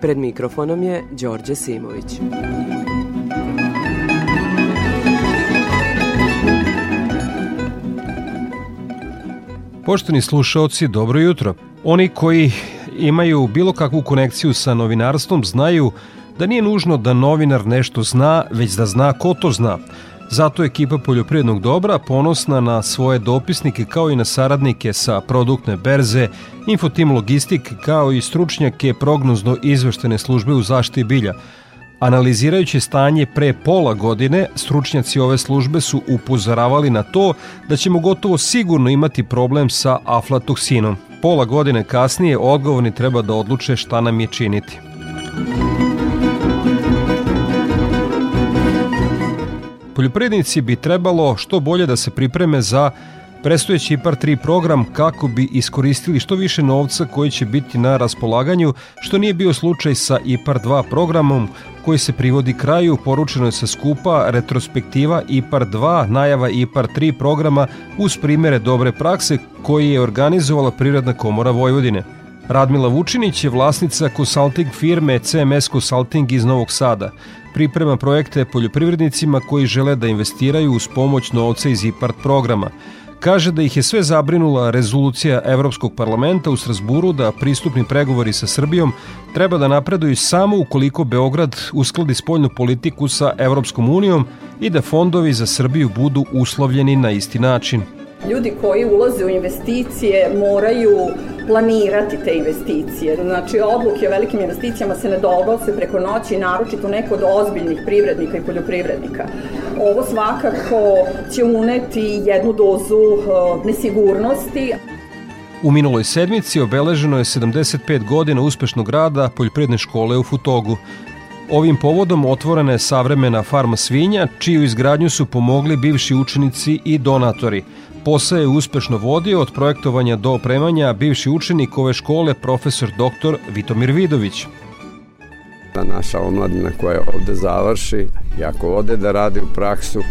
Pred 0.00 0.18
mikrofonom 0.18 0.82
je 0.82 1.04
Đorđe 1.10 1.54
Simović. 1.54 2.20
Poštovni 9.86 10.20
slušaoci, 10.20 10.88
dobro 10.88 11.20
jutro. 11.20 11.54
Oni 11.84 12.08
koji 12.08 12.52
imaju 12.98 13.46
bilo 13.46 13.72
kakvu 13.72 14.02
konekciju 14.02 14.54
sa 14.54 14.74
novinarstvom 14.74 15.44
znaju 15.44 15.92
da 16.38 16.46
nije 16.46 16.62
nužno 16.62 16.96
da 16.96 17.14
novinar 17.14 17.66
nešto 17.66 18.02
zna, 18.02 18.44
već 18.50 18.72
da 18.72 18.86
zna 18.86 19.12
ko 19.12 19.34
to 19.34 19.50
zna. 19.50 19.78
Zato 20.30 20.62
je 20.62 20.66
ekipa 20.66 20.98
poljoprivrednog 20.98 21.60
dobra 21.60 21.98
ponosna 21.98 22.60
na 22.60 22.82
svoje 22.82 23.18
dopisnike 23.18 23.84
kao 23.84 24.10
i 24.10 24.16
na 24.16 24.24
saradnike 24.24 24.92
sa 24.92 25.20
produktne 25.20 25.76
berze, 25.76 26.28
infotim 26.66 27.12
logistik 27.12 27.72
kao 27.84 28.12
i 28.12 28.20
stručnjake 28.20 28.94
prognozno 28.94 29.56
izveštene 29.62 30.18
službe 30.18 30.52
u 30.52 30.62
zaštiti 30.62 31.04
bilja. 31.04 31.34
Analizirajući 32.00 32.80
stanje 32.80 33.26
pre 33.34 33.52
pola 33.52 33.94
godine, 33.94 34.46
stručnjaci 34.54 35.20
ove 35.20 35.38
službe 35.38 35.80
su 35.80 36.02
upozoravali 36.08 36.90
na 36.90 37.02
to 37.02 37.34
da 37.68 37.76
ćemo 37.76 37.98
gotovo 37.98 38.38
sigurno 38.38 38.90
imati 38.90 39.22
problem 39.22 39.70
sa 39.70 39.98
aflatoksinom. 40.04 40.96
Pola 41.22 41.44
godine 41.44 41.84
kasnije 41.84 42.38
odgovorni 42.38 42.94
treba 42.94 43.22
da 43.22 43.34
odluče 43.34 43.76
šta 43.76 44.00
nam 44.00 44.20
je 44.20 44.26
činiti. 44.26 44.78
Poljoprivrednici 49.96 50.60
bi 50.60 50.76
trebalo 50.76 51.36
što 51.36 51.60
bolje 51.60 51.86
da 51.86 51.96
se 51.96 52.10
pripreme 52.10 52.60
za 52.62 52.90
prestojeći 53.42 53.94
IPAR 53.94 54.16
3 54.16 54.36
program 54.42 54.84
kako 54.92 55.28
bi 55.28 55.48
iskoristili 55.52 56.20
što 56.20 56.34
više 56.34 56.62
novca 56.62 57.04
koji 57.04 57.30
će 57.30 57.46
biti 57.46 57.78
na 57.78 57.96
raspolaganju, 57.96 58.74
što 59.00 59.18
nije 59.18 59.34
bio 59.34 59.52
slučaj 59.52 59.94
sa 59.94 60.18
IPAR 60.24 60.58
2 60.58 60.82
programom 60.90 61.48
koji 61.84 61.98
se 61.98 62.12
privodi 62.12 62.52
kraju, 62.52 62.98
poručeno 63.04 63.46
je 63.46 63.52
sa 63.52 63.66
skupa 63.66 64.30
retrospektiva 64.30 65.22
IPAR 65.28 65.66
2, 65.66 66.08
najava 66.08 66.50
IPAR 66.50 66.86
3 66.96 67.18
programa 67.18 67.66
uz 67.98 68.16
primere 68.16 68.58
dobre 68.58 68.92
prakse 68.92 69.38
koji 69.62 69.90
je 69.90 70.00
organizovala 70.00 70.70
Prirodna 70.70 71.12
komora 71.12 71.50
Vojvodine. 71.50 72.02
Radmila 72.48 72.88
Vučinić 72.88 73.44
je 73.44 73.50
vlasnica 73.50 74.08
konsulting 74.08 74.68
firme 74.72 75.18
CMS 75.18 75.68
Consulting 75.70 76.32
iz 76.32 76.44
Novog 76.44 76.70
Sada. 76.70 77.10
Priprema 77.56 77.96
projekte 77.96 78.44
poljoprivrednicima 78.44 79.40
koji 79.40 79.66
žele 79.66 79.94
da 79.96 80.06
investiraju 80.06 80.72
uz 80.72 80.88
pomoć 80.94 81.32
novca 81.32 81.68
iz 81.68 81.84
IPART 81.84 82.16
programa. 82.22 82.70
Kaže 83.20 83.52
da 83.52 83.62
ih 83.62 83.76
je 83.76 83.82
sve 83.82 84.02
zabrinula 84.02 84.70
rezolucija 84.70 85.40
Evropskog 85.44 85.92
parlamenta 85.96 86.50
u 86.50 86.56
Strasburu 86.56 87.12
da 87.12 87.32
pristupni 87.32 87.84
pregovori 87.84 88.32
sa 88.32 88.46
Srbijom 88.46 88.92
treba 89.34 89.58
da 89.58 89.68
napreduju 89.68 90.16
samo 90.16 90.58
ukoliko 90.58 91.04
Beograd 91.04 91.56
uskladi 91.72 92.14
spoljnu 92.14 92.48
politiku 92.56 93.08
sa 93.08 93.32
Evropskom 93.38 93.88
unijom 93.88 94.26
i 94.60 94.70
da 94.70 94.82
fondovi 94.82 95.32
za 95.32 95.46
Srbiju 95.46 95.90
budu 95.96 96.24
uslovljeni 96.32 96.96
na 96.96 97.10
isti 97.10 97.38
način. 97.38 97.82
Ljudi 98.30 98.52
koji 98.60 98.84
ulaze 98.84 99.24
u 99.24 99.28
investicije 99.28 100.30
moraju 100.38 100.90
planirati 101.46 102.16
te 102.24 102.34
investicije. 102.34 103.16
Znači, 103.22 103.60
odluke 103.60 104.08
o 104.08 104.10
velikim 104.10 104.40
investicijama 104.40 104.94
se 104.94 105.08
ne 105.08 105.18
donose 105.18 105.76
preko 105.76 106.00
noći, 106.00 106.38
naročito 106.38 106.88
neko 106.88 107.14
od 107.14 107.22
ozbiljnih 107.34 107.78
privrednika 107.86 108.38
i 108.38 108.40
poljoprivrednika. 108.40 109.26
Ovo 109.80 110.04
svakako 110.04 110.96
će 111.34 111.44
uneti 111.44 112.22
jednu 112.24 112.52
dozu 112.52 112.96
uh, 112.96 113.66
nesigurnosti. 113.66 114.72
U 115.62 115.70
minuloj 115.70 116.04
sedmici 116.04 116.60
obeleženo 116.60 117.18
je 117.18 117.24
75 117.24 118.08
godina 118.08 118.40
uspešnog 118.40 118.90
rada 118.90 119.30
poljoprivredne 119.36 119.78
škole 119.78 120.18
u 120.18 120.22
Futogu. 120.22 120.76
Ovim 121.50 121.76
povodom 121.76 122.24
otvorena 122.24 122.72
je 122.72 122.78
savremena 122.78 123.42
farma 123.42 123.76
svinja, 123.76 124.28
čiju 124.38 124.62
izgradnju 124.64 125.10
su 125.10 125.26
pomogli 125.26 125.76
bivši 125.76 126.14
učenici 126.14 126.80
i 126.84 126.98
donatori– 126.98 127.64
Posao 128.06 128.38
je 128.38 128.46
uspešno 128.46 128.96
vodio 128.96 129.40
od 129.40 129.52
projektovanja 129.54 130.16
do 130.16 130.30
opremanja 130.30 130.92
bivši 130.92 131.30
učenik 131.30 131.78
ove 131.78 131.92
škole 131.92 132.34
profesor 132.34 132.88
dr. 132.88 133.36
Vitomir 133.54 133.92
Vidović. 133.92 134.46
Naša 135.96 136.20
omladina 136.20 136.70
koja 136.80 137.00
ovde 137.14 137.34
završi 137.34 138.06
i 138.40 138.44
ako 138.44 138.74
ode 138.74 138.96
da 138.96 139.12
radi 139.12 139.40
u 139.40 139.46
praksu, 139.54 140.02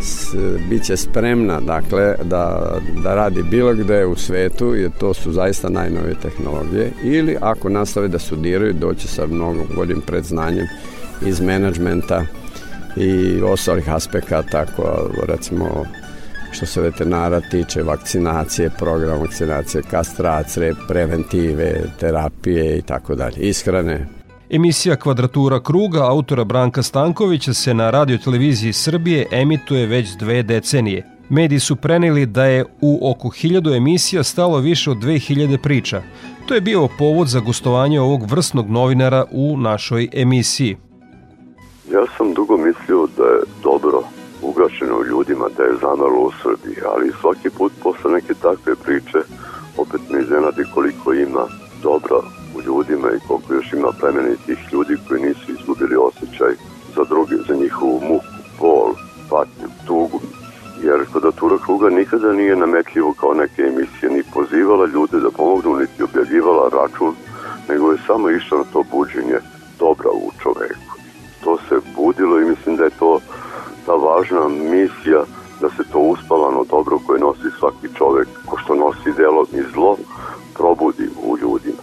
s, 0.00 0.34
bit 0.70 0.84
će 0.84 0.96
spremna 0.96 1.60
dakle, 1.60 2.14
da, 2.24 2.76
da 3.02 3.14
radi 3.14 3.42
bilo 3.42 3.74
gde 3.74 4.06
u 4.06 4.16
svetu 4.16 4.74
jer 4.74 4.90
to 4.98 5.14
su 5.14 5.32
zaista 5.32 5.68
najnovije 5.68 6.14
tehnologije 6.22 6.92
ili 7.02 7.36
ako 7.40 7.68
nastave 7.68 8.08
da 8.08 8.18
studiraju 8.18 8.72
doće 8.72 9.08
sa 9.08 9.26
mnogo 9.26 9.64
boljim 9.76 10.00
predznanjem 10.06 10.66
iz 11.26 11.40
menadžmenta 11.40 12.22
i 12.96 13.40
ostalih 13.42 13.90
aspekata 13.90 14.60
ako 14.60 15.10
recimo 15.26 15.84
što 16.50 16.66
se 16.66 16.80
veterinara 16.80 17.40
tiče 17.40 17.82
vakcinacije, 17.82 18.70
program 18.78 19.20
vakcinacije, 19.20 19.82
kastracije, 19.90 20.74
preventive, 20.88 21.82
terapije 22.00 22.78
i 22.78 22.82
tako 22.82 23.14
dalje, 23.14 23.36
ishrane. 23.36 24.06
Emisija 24.50 24.96
Kvadratura 24.96 25.60
kruga 25.60 26.02
autora 26.02 26.44
Branka 26.44 26.82
Stankovića 26.82 27.54
se 27.54 27.74
na 27.74 27.90
radioteleviziji 27.90 28.72
Srbije 28.72 29.26
emituje 29.30 29.86
već 29.86 30.16
dve 30.16 30.42
decenije. 30.42 31.06
Mediji 31.28 31.58
su 31.58 31.76
preneli 31.76 32.26
da 32.26 32.44
je 32.44 32.64
u 32.80 33.10
oko 33.10 33.28
hiljadu 33.28 33.74
emisija 33.74 34.22
stalo 34.22 34.58
više 34.58 34.90
od 34.90 34.96
2000 34.96 35.58
priča. 35.62 36.02
To 36.46 36.54
je 36.54 36.60
bio 36.60 36.88
povod 36.98 37.28
za 37.28 37.40
gostovanje 37.40 38.00
ovog 38.00 38.30
vrsnog 38.30 38.70
novinara 38.70 39.24
u 39.32 39.56
našoj 39.56 40.08
emisiji. 40.12 40.76
Ja 41.92 42.04
sam 42.16 42.34
dugo 42.34 42.56
mislio 42.56 43.06
da 43.16 43.24
je 43.24 43.40
dobro 43.62 44.02
ugašeno 44.60 45.02
ljudima 45.02 45.46
da 45.56 45.62
je 45.62 45.78
zamrlo 45.80 46.20
u 46.20 46.32
Srbiji, 46.42 46.76
ali 46.92 47.12
svaki 47.20 47.50
put 47.50 47.72
posle 47.82 48.12
neke 48.12 48.34
takve 48.34 48.74
priče 48.84 49.18
opet 49.76 50.00
me 50.10 50.20
iznenadi 50.20 50.64
koliko 50.74 51.12
ima 51.12 51.44
dobra 51.82 52.20
u 52.56 52.60
ljudima 52.66 53.08
i 53.10 53.28
koliko 53.28 53.54
još 53.54 53.72
ima 53.72 53.88
plemenitih 54.00 54.58
ljudi 54.72 54.96
koji 55.08 55.22
nisu 55.22 55.52
izgubili 55.52 55.96
osjećaj 55.96 56.52
za 56.96 57.04
druge, 57.08 57.36
za 57.48 57.54
njihovu 57.54 58.00
muku, 58.08 58.34
bol, 58.60 58.90
patnju, 59.30 59.68
tugu. 59.86 60.20
Jer 60.82 61.06
kvadratura 61.12 61.56
kruga 61.64 61.88
nikada 61.90 62.32
nije 62.32 62.56
nametljivo 62.56 63.14
kao 63.20 63.34
neke 63.34 63.62
emisije, 63.62 64.10
ni 64.10 64.22
pozivala 64.34 64.86
ljude 64.86 65.20
da 65.20 65.30
pomognu, 65.30 65.76
niti 65.76 66.02
objavljivala 66.02 66.68
račun, 66.68 67.14
nego 67.68 67.92
je 67.92 67.98
samo 68.06 68.30
išla 68.30 68.58
na 68.58 68.64
to 68.72 68.84
buđenje 68.92 69.40
važna 74.30 74.48
misija 74.48 75.24
da 75.60 75.68
se 75.70 75.90
to 75.92 75.98
uspalano 75.98 76.64
dobro 76.70 76.98
koje 77.06 77.20
nosi 77.20 77.56
svaki 77.58 77.88
čovek, 77.98 78.28
ko 78.46 78.58
što 78.58 78.74
nosi 78.74 79.16
delo 79.16 79.44
i 79.52 79.72
zlo, 79.72 79.96
probudi 80.54 81.08
u 81.22 81.38
ljudima. 81.38 81.82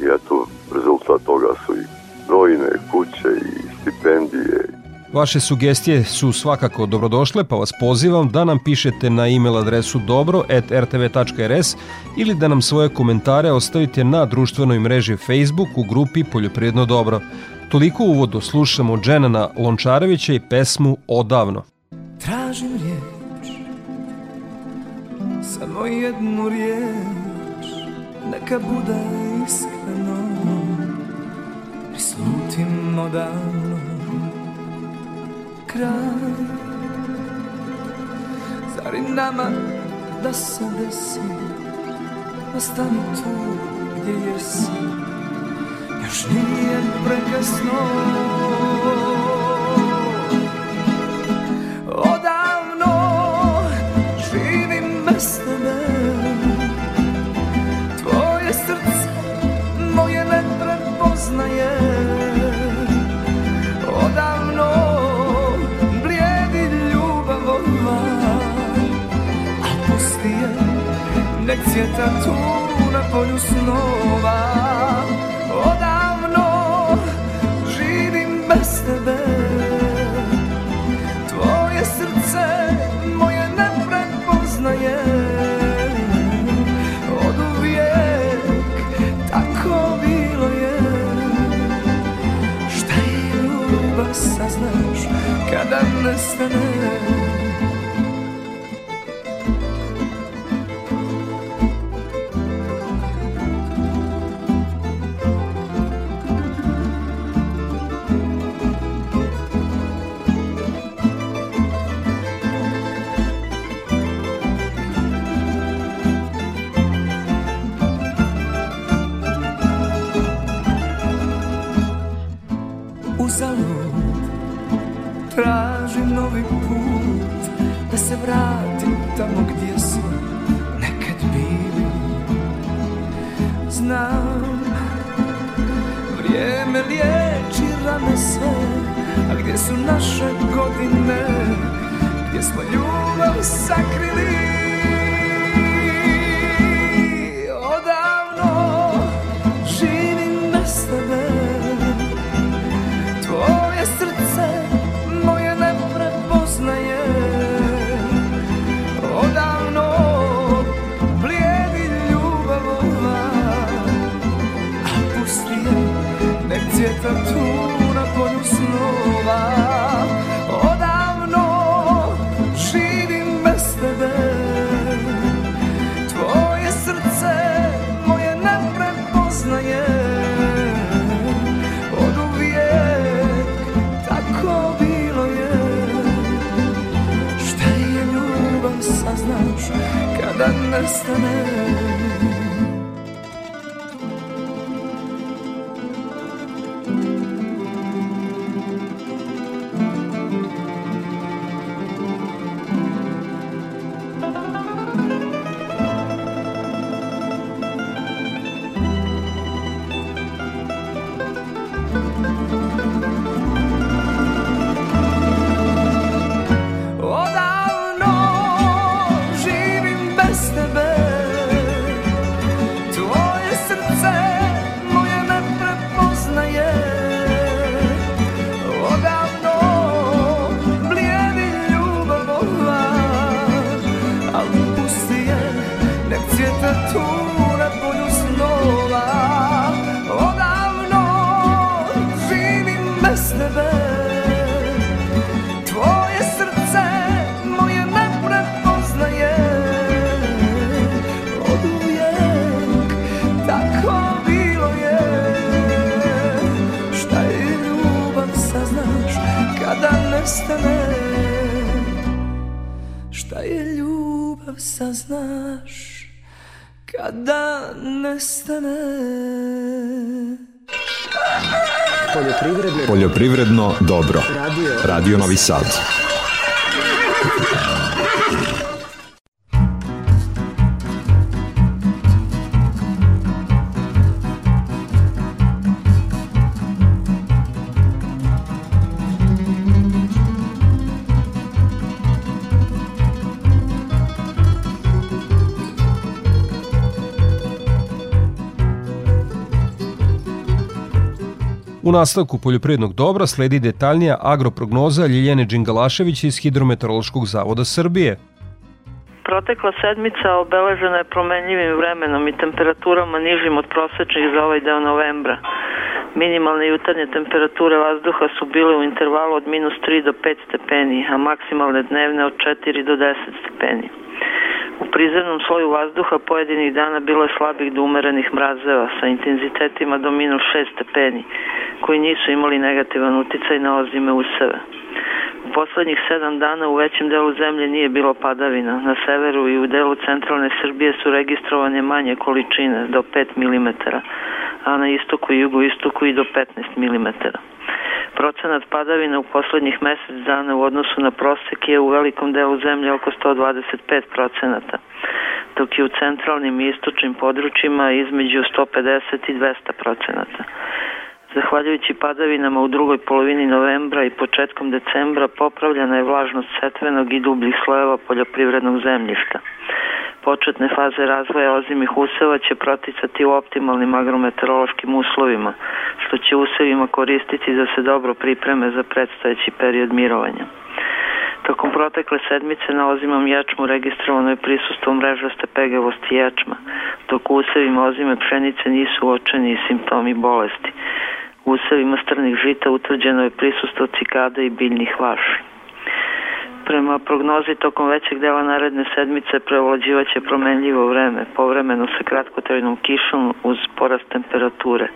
I 0.00 0.04
eto, 0.04 0.46
rezultat 0.74 1.22
toga 1.26 1.46
su 1.66 1.72
i 1.74 1.84
brojne 2.28 2.68
kuće 2.90 3.28
i 3.28 3.80
stipendije. 3.80 4.68
Vaše 5.12 5.40
sugestije 5.40 6.04
su 6.04 6.32
svakako 6.32 6.86
dobrodošle, 6.86 7.44
pa 7.44 7.56
vas 7.56 7.70
pozivam 7.80 8.28
da 8.28 8.44
nam 8.44 8.58
pišete 8.64 9.10
na 9.10 9.28
e-mail 9.28 9.56
adresu 9.56 9.98
dobro.rtv.rs 10.06 11.76
ili 12.16 12.34
da 12.34 12.48
nam 12.48 12.62
svoje 12.62 12.88
komentare 12.88 13.50
ostavite 13.50 14.04
na 14.04 14.24
društvenoj 14.24 14.78
mreži 14.78 15.16
Facebook 15.16 15.68
u 15.76 15.82
grupi 15.82 16.24
Poljoprivredno 16.24 16.86
dobro. 16.86 17.20
Toliko 17.70 18.04
uvodu 18.04 18.40
slušamo 18.40 18.96
Dženana 18.96 19.48
Lončarevića 19.58 20.32
i 20.32 20.40
pesmu 20.40 20.96
Odavno. 21.06 21.77
jednu 26.28 26.48
riječ 26.48 27.66
Neka 28.30 28.58
bude 28.58 28.98
iskreno. 29.46 30.16
Prislutim 31.92 32.98
odavno 32.98 33.78
Kraj. 35.66 35.90
Zar 38.76 38.94
i 38.94 39.12
nama 39.12 39.50
da 40.22 40.32
se 40.32 40.64
desi 40.78 41.20
da 42.52 42.56
Ostani 42.56 43.00
tu 43.14 43.56
gdje 44.00 44.30
jesi? 44.30 44.72
Još 46.04 46.26
nije 46.30 46.80
prekasno. 47.04 47.78
Odavno 51.86 52.94
živim 54.30 55.04
bez 55.06 55.40
где-то 71.68 72.10
тут 72.24 72.92
на 72.92 73.02
полю 73.10 73.38
снова. 73.38 74.67
Poljoprivredno 272.88 273.74
dobro. 273.80 274.22
Radio 274.84 275.18
Novi 275.18 275.36
Sad. 275.36 276.07
nastavku 302.00 302.36
poljoprednog 302.44 302.92
dobra 303.02 303.26
sledi 303.26 303.58
detaljnija 303.68 304.14
agroprognoza 304.34 305.02
Ljiljane 305.12 305.44
Đingalašević 305.50 306.18
iz 306.24 306.34
Hidrometeorološkog 306.42 307.24
zavoda 307.34 307.64
Srbije. 307.74 308.12
Protekla 309.28 309.72
sedmica 309.82 310.28
obeležena 310.44 310.96
je 311.00 311.12
promenljivim 311.14 311.72
vremenom 311.80 312.22
i 312.28 312.36
temperaturama 312.42 313.18
nižim 313.28 313.54
od 313.60 313.66
prosečnih 313.74 314.26
za 314.34 314.40
ovaj 314.46 314.60
deo 314.66 314.80
novembra. 314.90 315.36
Minimalne 316.22 316.66
jutarnje 316.72 317.06
temperature 317.16 317.76
vazduha 317.86 318.26
su 318.36 318.44
bile 318.54 318.72
u 318.76 318.82
intervalu 318.90 319.32
od 319.40 319.46
minus 319.54 319.74
3 319.86 320.04
do 320.08 320.12
5 320.12 320.36
stepeni, 320.46 320.98
a 321.12 321.14
maksimalne 321.30 321.82
dnevne 321.90 322.22
od 322.30 322.34
4 322.66 322.84
do 322.88 322.94
10 322.96 323.14
stepeni. 323.40 323.88
U 324.80 324.84
prizemnom 324.92 325.40
sloju 325.40 325.70
vazduha 325.70 326.18
pojedinih 326.18 326.74
dana 326.74 327.00
bilo 327.00 327.22
je 327.22 327.34
slabih 327.36 327.72
do 327.72 327.82
umerenih 327.82 328.34
mrazeva 328.34 328.88
sa 329.00 329.06
intenzitetima 329.06 329.98
do 329.98 330.10
minus 330.10 330.42
6 330.54 330.66
stepeni, 330.74 331.24
koji 331.80 331.98
nisu 331.98 332.30
imali 332.30 332.58
negativan 332.58 333.18
uticaj 333.20 333.58
na 333.58 333.76
ozime 333.78 334.12
useve 334.12 334.58
poslednjih 335.48 335.98
sedam 336.08 336.38
dana 336.38 336.68
u 336.68 336.74
većem 336.74 337.08
delu 337.08 337.32
zemlje 337.32 337.66
nije 337.66 337.88
bilo 337.88 338.14
padavina. 338.14 338.80
Na 338.80 338.94
severu 339.06 339.48
i 339.48 339.58
u 339.58 339.66
delu 339.66 339.94
centralne 339.94 340.50
Srbije 340.62 340.92
su 341.02 341.10
registrovane 341.10 341.82
manje 341.82 342.16
količine, 342.16 342.86
do 342.86 343.02
5 343.14 343.26
mm, 343.36 343.68
a 344.64 344.76
na 344.76 344.88
istoku 344.88 345.32
i 345.32 345.38
jugu 345.38 345.62
istoku 345.62 346.06
i 346.06 346.12
do 346.12 346.24
15 346.34 346.44
mm. 346.76 347.08
Procenat 348.14 348.62
padavina 348.70 349.18
u 349.18 349.22
poslednjih 349.22 349.82
mesec 349.82 350.16
dana 350.26 350.56
u 350.56 350.62
odnosu 350.62 351.00
na 351.00 351.10
prosek 351.10 351.68
je 351.68 351.80
u 351.80 351.88
velikom 351.88 352.32
delu 352.32 352.58
zemlje 352.58 352.92
oko 352.92 353.10
125 353.10 354.02
procenata, 354.14 354.78
dok 355.56 355.78
je 355.78 355.84
u 355.84 355.88
centralnim 355.88 356.60
i 356.60 356.68
istočnim 356.68 357.14
područjima 357.14 357.92
između 357.92 358.42
150 358.56 359.00
i 359.28 359.34
200 359.34 359.54
procenata. 359.78 360.44
Zahvaljujući 361.34 361.94
padavinama 361.94 362.60
u 362.60 362.68
drugoj 362.68 362.98
polovini 362.98 363.46
novembra 363.46 364.04
i 364.04 364.10
početkom 364.10 364.70
decembra 364.70 365.28
popravljena 365.28 365.96
je 365.96 366.02
vlažnost 366.02 366.48
setvenog 366.60 367.12
i 367.12 367.20
dubljih 367.20 367.54
slojeva 367.64 367.96
poljoprivrednog 367.96 368.80
zemljišta. 368.82 369.38
Početne 370.24 370.68
faze 370.76 371.06
razvoja 371.06 371.52
ozimih 371.52 371.96
useva 371.96 372.38
će 372.38 372.54
proticati 372.54 373.24
u 373.24 373.30
optimalnim 373.30 373.94
agrometeorološkim 373.94 374.94
uslovima, 374.94 375.52
što 376.06 376.18
će 376.18 376.36
usevima 376.36 376.86
koristiti 376.86 377.54
da 377.54 377.66
se 377.74 377.82
dobro 377.82 378.14
pripreme 378.14 378.70
za 378.70 378.82
predstojeći 378.82 379.50
period 379.50 379.92
mirovanja. 379.92 380.44
Tokom 381.42 381.70
protekle 381.70 382.18
sedmice 382.28 382.74
na 382.74 382.88
ozimom 382.88 383.26
ječmu 383.26 383.66
registrovano 383.66 384.30
je 384.30 384.36
prisustvo 384.36 384.94
mrežaste 384.94 385.46
pegavosti 385.54 386.14
ječma, 386.14 386.56
dok 387.08 387.30
u 387.30 387.34
usevima 387.34 387.84
ozime 387.84 388.16
pšenice 388.16 388.70
nisu 388.70 389.06
uočeni 389.06 389.58
simptomi 389.66 390.14
bolesti. 390.14 390.72
Usevima 391.48 391.98
strnih 392.02 392.36
žita 392.44 392.70
utvrđeno 392.70 393.22
je 393.22 393.30
prisustvo 393.30 393.86
cikada 393.98 394.42
i 394.42 394.50
biljnih 394.50 395.00
vaši. 395.00 395.36
Prema 396.68 396.98
prognozi 396.98 397.54
tokom 397.54 397.88
većeg 397.88 398.18
dela 398.18 398.42
naredne 398.42 398.84
sedmice 398.94 399.38
prevlađivaće 399.38 400.20
promenljivo 400.20 400.86
vreme, 400.86 401.24
povremeno 401.36 401.86
sa 401.86 402.04
kratkotrajnom 402.04 402.76
kišom 402.76 403.34
uz 403.42 403.58
porast 403.76 404.08
temperature. 404.08 404.88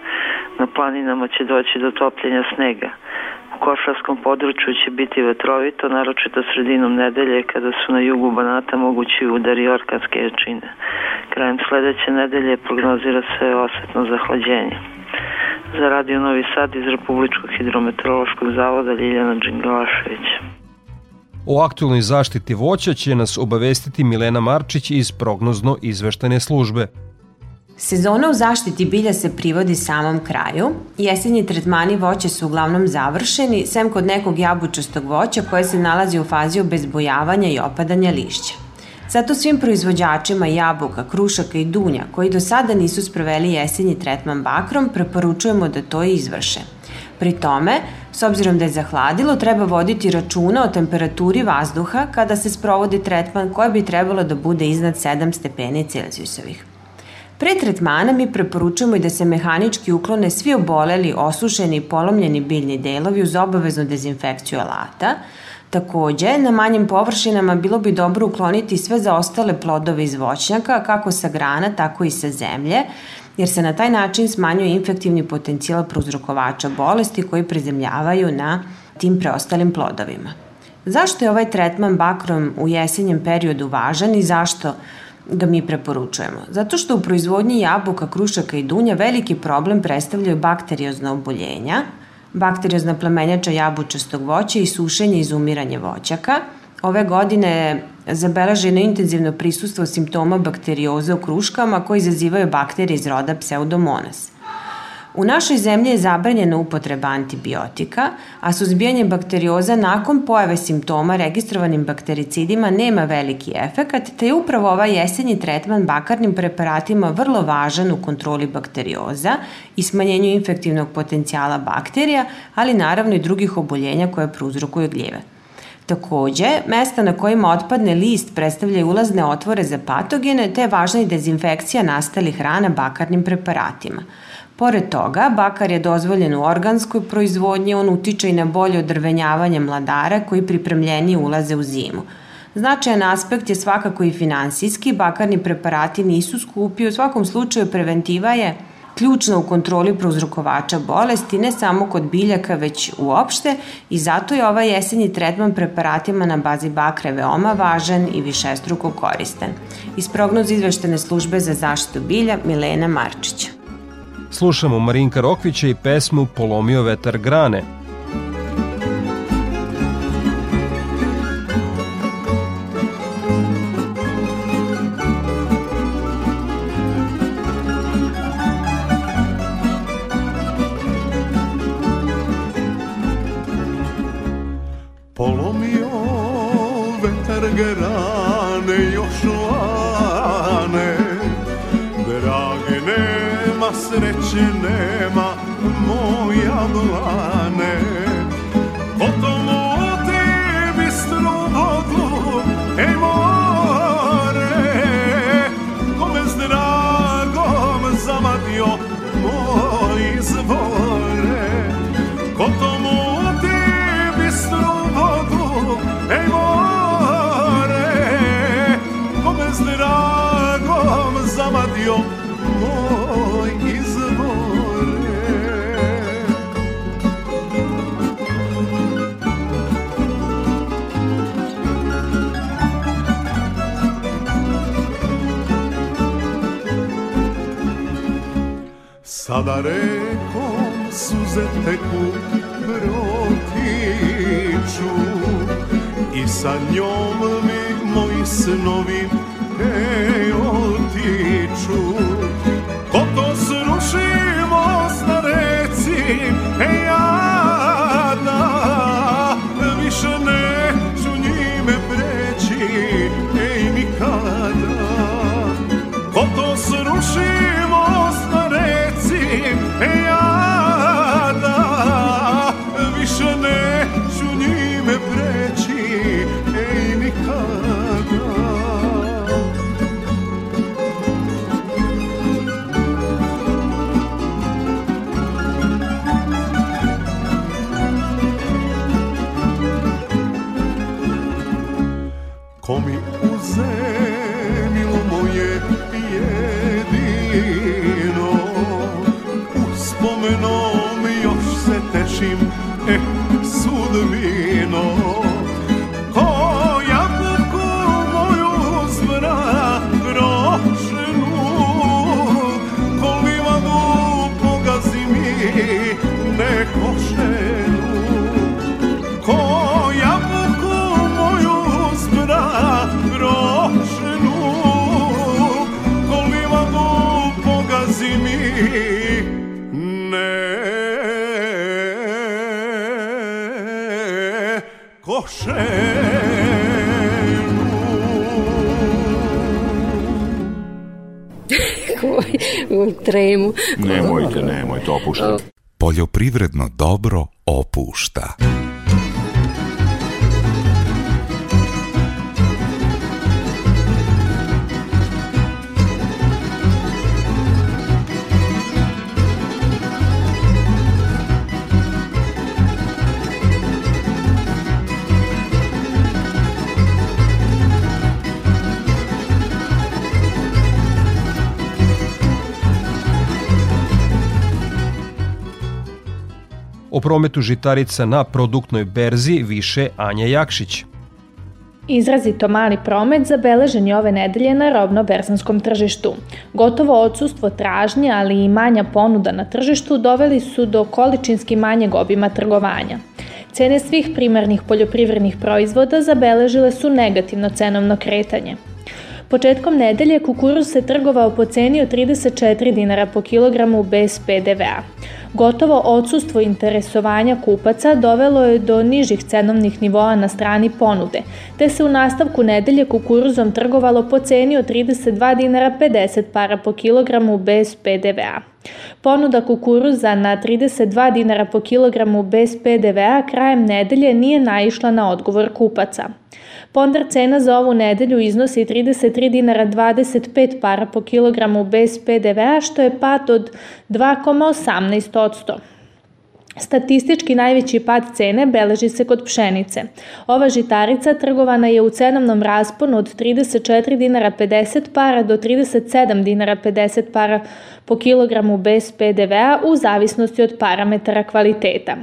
Na 0.58 0.66
planinama 0.66 1.28
će 1.28 1.44
doći 1.44 1.78
do 1.78 1.90
topljenja 1.90 2.42
snega. 2.54 2.90
U 3.56 3.58
košarskom 3.58 4.16
području 4.16 4.74
će 4.84 4.90
biti 4.90 5.22
vetrovito, 5.22 5.88
naročito 5.88 6.42
sredinom 6.42 6.94
nedelje 6.94 7.42
kada 7.42 7.70
su 7.70 7.92
na 7.92 8.00
jugu 8.00 8.30
Banata 8.30 8.76
mogući 8.76 9.26
udari 9.26 9.68
orkanske 9.68 10.22
jačine. 10.22 10.68
Krajem 11.30 11.58
sledeće 11.68 12.10
nedelje 12.10 12.56
prognozira 12.56 13.22
se 13.38 13.54
osetno 13.54 14.04
zahlađenje. 14.04 14.76
Za 15.78 15.88
Radio 15.88 16.20
Novi 16.20 16.44
Sad 16.54 16.74
iz 16.74 16.86
Republičkog 16.86 17.50
hidrometeorološkog 17.50 18.50
zavoda 18.50 18.92
Ljiljana 18.92 19.34
Đingalašević. 19.34 20.51
O 21.46 21.60
aktualnoj 21.60 22.02
zaštiti 22.02 22.54
voća 22.54 22.94
će 22.94 23.14
nas 23.14 23.38
obavestiti 23.38 24.04
Milena 24.04 24.40
Marčić 24.40 24.90
iz 24.90 25.12
prognozno 25.12 25.76
izveštene 25.82 26.40
službe. 26.40 26.86
Sezona 27.76 28.30
u 28.30 28.34
zaštiti 28.34 28.84
bilja 28.84 29.12
se 29.12 29.36
privodi 29.36 29.74
samom 29.74 30.20
kraju. 30.24 30.70
Jesenji 30.98 31.46
tretmani 31.46 31.96
voća 31.96 32.28
su 32.28 32.46
uglavnom 32.46 32.88
završeni, 32.88 33.66
sem 33.66 33.90
kod 33.90 34.06
nekog 34.06 34.38
jabučastog 34.38 35.04
voća 35.04 35.42
koje 35.50 35.64
se 35.64 35.78
nalazi 35.78 36.18
u 36.18 36.24
fazi 36.24 36.60
obezbojavanja 36.60 37.48
i 37.48 37.58
opadanja 37.58 38.10
lišća. 38.10 38.54
Zato 39.08 39.34
svim 39.34 39.58
proizvođačima 39.58 40.46
jabuka, 40.46 41.04
krušaka 41.08 41.58
i 41.58 41.64
dunja 41.64 42.04
koji 42.12 42.30
do 42.30 42.40
sada 42.40 42.74
nisu 42.74 43.02
sproveli 43.02 43.52
jesenji 43.52 43.98
tretman 43.98 44.42
bakrom 44.42 44.88
preporučujemo 44.94 45.68
da 45.68 45.82
to 45.82 46.02
izvrše. 46.02 46.60
Pri 47.18 47.32
tome, 47.32 47.80
s 48.12 48.22
obzirom 48.22 48.58
da 48.58 48.64
je 48.64 48.70
zahladilo, 48.70 49.36
treba 49.36 49.64
voditi 49.64 50.10
računa 50.10 50.64
o 50.64 50.68
temperaturi 50.68 51.42
vazduha 51.42 52.06
kada 52.14 52.36
se 52.36 52.50
sprovodi 52.50 53.02
tretman 53.02 53.52
koja 53.52 53.68
bi 53.68 53.84
trebalo 53.84 54.24
da 54.24 54.34
bude 54.34 54.68
iznad 54.68 54.94
7 54.94 55.32
stepeni 55.32 55.88
Celzijusovih. 55.88 56.64
Pre 57.38 57.54
tretmana 57.60 58.12
mi 58.12 58.32
preporučujemo 58.32 58.96
i 58.96 59.00
da 59.00 59.10
se 59.10 59.24
mehanički 59.24 59.92
uklone 59.92 60.30
svi 60.30 60.54
oboleli, 60.54 61.14
osušeni 61.16 61.76
i 61.76 61.80
polomljeni 61.80 62.40
biljni 62.40 62.78
delovi 62.78 63.22
uz 63.22 63.36
obaveznu 63.36 63.84
dezinfekciju 63.84 64.60
alata, 64.60 65.14
Takođe, 65.72 66.38
na 66.38 66.50
manjim 66.50 66.86
površinama 66.86 67.54
bilo 67.54 67.78
bi 67.78 67.92
dobro 67.92 68.26
ukloniti 68.26 68.76
sve 68.78 68.98
zaostale 68.98 69.60
plodove 69.60 70.04
iz 70.04 70.14
voćnjaka, 70.14 70.82
kako 70.82 71.10
sa 71.10 71.28
grana, 71.28 71.70
tako 71.76 72.04
i 72.04 72.10
sa 72.10 72.30
zemlje, 72.30 72.82
jer 73.36 73.48
se 73.48 73.62
na 73.62 73.72
taj 73.72 73.90
način 73.90 74.28
smanjuje 74.28 74.70
infektivni 74.70 75.28
potencijal 75.28 75.84
prouzrokovača 75.84 76.68
bolesti 76.76 77.22
koji 77.22 77.42
prezemljavaju 77.42 78.32
na 78.32 78.62
tim 78.98 79.20
preostalim 79.20 79.72
plodovima. 79.72 80.32
Zašto 80.86 81.24
je 81.24 81.30
ovaj 81.30 81.50
tretman 81.50 81.96
bakrom 81.96 82.52
u 82.58 82.68
jesenjem 82.68 83.20
periodu 83.24 83.68
važan 83.68 84.14
i 84.14 84.22
zašto 84.22 84.74
ga 85.30 85.46
mi 85.46 85.66
preporučujemo? 85.66 86.40
Zato 86.48 86.78
što 86.78 86.96
u 86.96 87.00
proizvodnji 87.00 87.60
jabuka, 87.60 88.10
krušaka 88.10 88.56
i 88.56 88.62
dunja 88.62 88.94
veliki 88.94 89.34
problem 89.34 89.82
predstavljaju 89.82 90.36
bakteriozna 90.36 91.12
oboljenja, 91.12 91.82
bakteriozna 92.32 92.94
plemenjača 92.94 93.50
jabučastog 93.50 94.22
voća 94.22 94.58
i 94.58 94.66
sušenje 94.66 95.16
i 95.16 95.20
izumiranje 95.20 95.78
voćaka. 95.78 96.40
Ove 96.82 97.04
godine 97.04 97.82
zabeleženo 98.06 98.80
intenzivno 98.80 99.32
prisustvo 99.32 99.86
simptoma 99.86 100.38
bakterioze 100.38 101.14
u 101.14 101.20
kruškama 101.20 101.84
koji 101.84 101.98
izazivaju 101.98 102.46
bakterije 102.46 102.94
iz 102.94 103.06
roda 103.06 103.34
Pseudomonas. 103.34 104.32
U 105.14 105.24
našoj 105.24 105.56
zemlji 105.56 105.90
je 105.90 105.98
zabranjena 105.98 106.56
upotreba 106.56 107.08
antibiotika, 107.08 108.10
a 108.40 108.52
suzbijanje 108.52 109.04
bakterioza 109.04 109.76
nakon 109.76 110.22
pojave 110.26 110.56
simptoma 110.56 111.16
registrovanim 111.16 111.84
baktericidima 111.84 112.70
nema 112.70 113.04
veliki 113.04 113.52
efekat, 113.54 114.10
te 114.16 114.26
je 114.26 114.34
upravo 114.34 114.70
ovaj 114.70 114.96
jesenji 114.98 115.38
tretman 115.40 115.84
bakarnim 115.86 116.34
preparatima 116.34 117.10
vrlo 117.10 117.42
važan 117.42 117.92
u 117.92 118.02
kontroli 118.02 118.46
bakterioza 118.46 119.36
i 119.76 119.82
smanjenju 119.82 120.30
infektivnog 120.30 120.88
potencijala 120.94 121.58
bakterija, 121.58 122.24
ali 122.54 122.74
naravno 122.74 123.14
i 123.14 123.22
drugih 123.22 123.56
oboljenja 123.56 124.12
koje 124.12 124.32
prouzrokuju 124.32 124.88
gljive. 124.88 125.22
Takođe, 125.94 126.50
mesta 126.66 127.02
na 127.02 127.16
kojima 127.16 127.50
otpadne 127.52 127.94
list 127.94 128.34
predstavljaju 128.34 128.88
ulazne 128.88 129.24
otvore 129.24 129.64
za 129.64 129.78
patogene, 129.86 130.52
te 130.54 130.60
je 130.60 130.68
važna 130.68 131.00
i 131.00 131.06
dezinfekcija 131.06 131.82
nastalih 131.82 132.36
hrana 132.36 132.68
bakarnim 132.68 133.24
preparatima– 133.24 134.02
Pored 134.62 134.88
toga, 134.88 135.30
bakar 135.36 135.70
je 135.70 135.78
dozvoljen 135.78 136.34
u 136.34 136.42
organskoj 136.44 137.00
proizvodnji, 137.08 137.74
on 137.74 137.88
utiče 137.88 138.28
i 138.30 138.32
na 138.32 138.44
bolje 138.44 138.78
odrvenjavanje 138.78 139.60
mladara 139.60 140.20
koji 140.20 140.46
pripremljeni 140.46 141.16
ulaze 141.16 141.56
u 141.56 141.62
zimu. 141.62 142.02
Značajan 142.54 143.02
aspekt 143.02 143.50
je 143.50 143.56
svakako 143.56 144.04
i 144.04 144.12
finansijski, 144.12 144.92
bakarni 144.92 145.38
preparati 145.38 146.04
nisu 146.04 146.38
skupi, 146.38 146.86
u 146.86 146.92
svakom 146.92 147.24
slučaju 147.24 147.66
preventiva 147.66 148.32
je 148.32 148.54
ključna 148.98 149.38
u 149.38 149.42
kontroli 149.42 149.98
prouzrokovača 149.98 150.78
bolesti, 150.78 151.38
ne 151.38 151.52
samo 151.52 151.86
kod 151.86 152.02
biljaka, 152.02 152.54
već 152.54 152.92
uopšte 152.98 153.56
i 153.90 153.98
zato 153.98 154.34
je 154.34 154.46
ovaj 154.46 154.68
jesenji 154.68 155.12
tretman 155.12 155.54
preparatima 155.54 156.26
na 156.26 156.36
bazi 156.36 156.70
bakre 156.70 157.12
veoma 157.12 157.52
važan 157.52 158.08
i 158.14 158.20
višestruko 158.20 158.90
koristan. 158.90 159.48
Iz 159.96 160.08
prognoza 160.08 160.54
izveštene 160.54 160.98
službe 160.98 161.40
za 161.40 161.54
zaštitu 161.54 162.00
bilja 162.00 162.38
Milena 162.44 162.88
Marčića. 162.88 163.48
Slušamo 164.30 164.78
Marinka 164.78 165.20
Rokvića 165.20 165.68
i 165.68 165.74
pesmu 165.74 166.26
Polomio 166.36 166.82
vetar 166.82 167.18
grane, 167.18 167.62
sreće 194.32 194.46
nema 194.62 195.34
moja 195.86 196.66
dlane 196.72 197.80
Potom 198.98 199.48
u 199.48 200.06
tebi 200.06 200.90
slobodu, 200.90 202.42
ej 202.78 202.96
more 202.96 204.46
Kome 205.98 206.20
s 206.26 206.36
dragom 206.36 207.96
zamadio 208.06 208.66
moj 209.22 210.18
izvore. 210.18 211.70
Potom 212.38 212.86
u 212.86 213.40
tebi 213.40 214.30
slobodu, 214.30 215.78
ej 216.10 216.28
more 216.28 217.84
Kome 219.24 219.52
s 219.52 219.58
dragom 219.58 221.14
zamadio 221.26 221.96
moj 221.96 222.21
Sada 239.32 239.64
rekom 239.64 240.92
suze 240.92 241.46
teku 241.64 242.04
protiču 242.60 243.82
I 246.14 246.28
sa 246.28 246.54
njom 246.72 247.18
mi 247.44 247.62
moji 247.94 248.26
snovi 248.26 249.08
teku 249.58 250.11
u 342.70 342.92
tremu. 343.04 343.52
Nemojte, 343.78 344.42
nemojte, 344.42 344.90
opuštajte. 344.90 345.44
Poljoprivredno 345.78 346.68
dobro 346.68 347.26
opušta. 347.46 348.31
Prometu 377.02 377.40
žitarica 377.40 378.06
na 378.06 378.24
produktnoj 378.24 378.84
berzi 378.84 379.42
više 379.48 379.88
Anja 379.96 380.26
Jakšić. 380.26 380.84
Izrazito 381.88 382.48
mali 382.48 382.78
promet 382.84 383.26
zabeležen 383.26 383.86
je 383.86 383.96
ove 383.96 384.12
nedelje 384.12 384.54
na 384.54 384.70
robno-berzanskom 384.72 385.60
tržištu. 385.60 386.14
Gotovo 386.52 387.00
odsustvo 387.02 387.50
tražnje, 387.50 388.10
ali 388.10 388.44
i 388.44 388.48
manja 388.48 388.84
ponuda 388.84 389.32
na 389.32 389.44
tržištu 389.44 389.98
doveli 389.98 390.40
su 390.40 390.66
do 390.66 390.84
količinski 390.84 391.56
manjeg 391.56 391.94
obima 391.94 392.28
trgovanja. 392.28 392.98
Cene 393.52 393.80
svih 393.80 394.10
primarnih 394.14 394.62
poljoprivrednih 394.62 395.36
proizvoda 395.40 396.02
zabeležile 396.02 396.70
su 396.72 396.90
negativno 396.90 397.50
cenovno 397.50 397.96
kretanje. 397.96 398.56
Početkom 399.32 399.76
nedelje 399.76 400.18
kukuruz 400.20 400.66
se 400.72 400.82
trgovao 400.82 401.30
po 401.30 401.44
ceni 401.44 401.80
od 401.80 401.88
34 401.88 402.72
dinara 402.74 403.06
po 403.06 403.20
kilogramu 403.22 403.82
bez 403.82 404.18
PDV-a. 404.18 404.82
Gotovo 405.34 405.78
odsustvo 405.84 406.40
interesovanja 406.40 407.36
kupaca 407.44 407.94
dovelo 407.94 408.42
je 408.44 408.58
do 408.58 408.82
nižih 408.82 409.24
cenovnih 409.24 409.82
nivoa 409.82 410.16
na 410.16 410.28
strani 410.28 410.70
ponude, 410.70 411.22
te 411.58 411.68
se 411.68 411.84
u 411.84 411.88
nastavku 411.88 412.42
nedelje 412.42 412.84
kukuruzom 412.84 413.52
trgovalo 413.52 414.08
po 414.08 414.18
ceni 414.18 414.56
od 414.56 414.66
32 414.68 415.36
dinara 415.36 415.72
50 415.80 416.22
para 416.32 416.56
po 416.56 416.72
kilogramu 416.72 417.38
bez 417.38 417.74
PDV-a. 417.74 418.40
Ponuda 419.02 419.40
kukuruza 419.40 420.14
na 420.14 420.36
32 420.36 421.12
dinara 421.12 421.44
po 421.44 421.60
kilogramu 421.60 422.22
bez 422.22 422.56
PDV-a 422.62 423.22
krajem 423.30 423.64
nedelje 423.64 424.14
nije 424.14 424.40
naišla 424.40 424.90
na 424.90 425.10
odgovor 425.10 425.52
kupaca. 425.54 426.08
Pondar 426.72 427.04
cena 427.08 427.40
za 427.40 427.58
ovu 427.58 427.74
nedelju 427.74 428.18
iznosi 428.18 428.64
33 428.64 429.30
dinara 429.30 429.66
25 429.66 430.60
para 430.60 430.86
po 430.86 431.00
kilogramu 431.00 431.64
bez 431.64 431.98
PDV-a, 431.98 432.60
što 432.60 432.82
je 432.82 432.98
pad 433.00 433.30
od 433.30 433.50
2,18%. 433.88 435.58
Statistički 436.56 437.34
najveći 437.34 437.80
pad 437.80 438.02
cene 438.14 438.46
beleži 438.46 438.88
se 438.88 439.04
kod 439.04 439.24
pšenice. 439.24 439.82
Ova 440.26 440.48
žitarica 440.48 441.14
trgovana 441.14 441.68
je 441.68 441.80
u 441.80 441.90
cenovnom 441.90 442.42
rasponu 442.42 442.98
od 442.98 443.14
34 443.16 443.96
dinara 443.96 444.32
50 444.38 444.88
para 444.94 445.22
do 445.22 445.36
37 445.36 446.22
dinara 446.22 446.56
50 446.56 447.02
para 447.12 447.40
po 447.84 447.98
kilogramu 447.98 448.58
bez 448.58 448.92
PDV-a 448.92 449.58
u 449.64 449.76
zavisnosti 449.76 450.42
od 450.42 450.56
parametara 450.58 451.22
kvaliteta. 451.22 451.96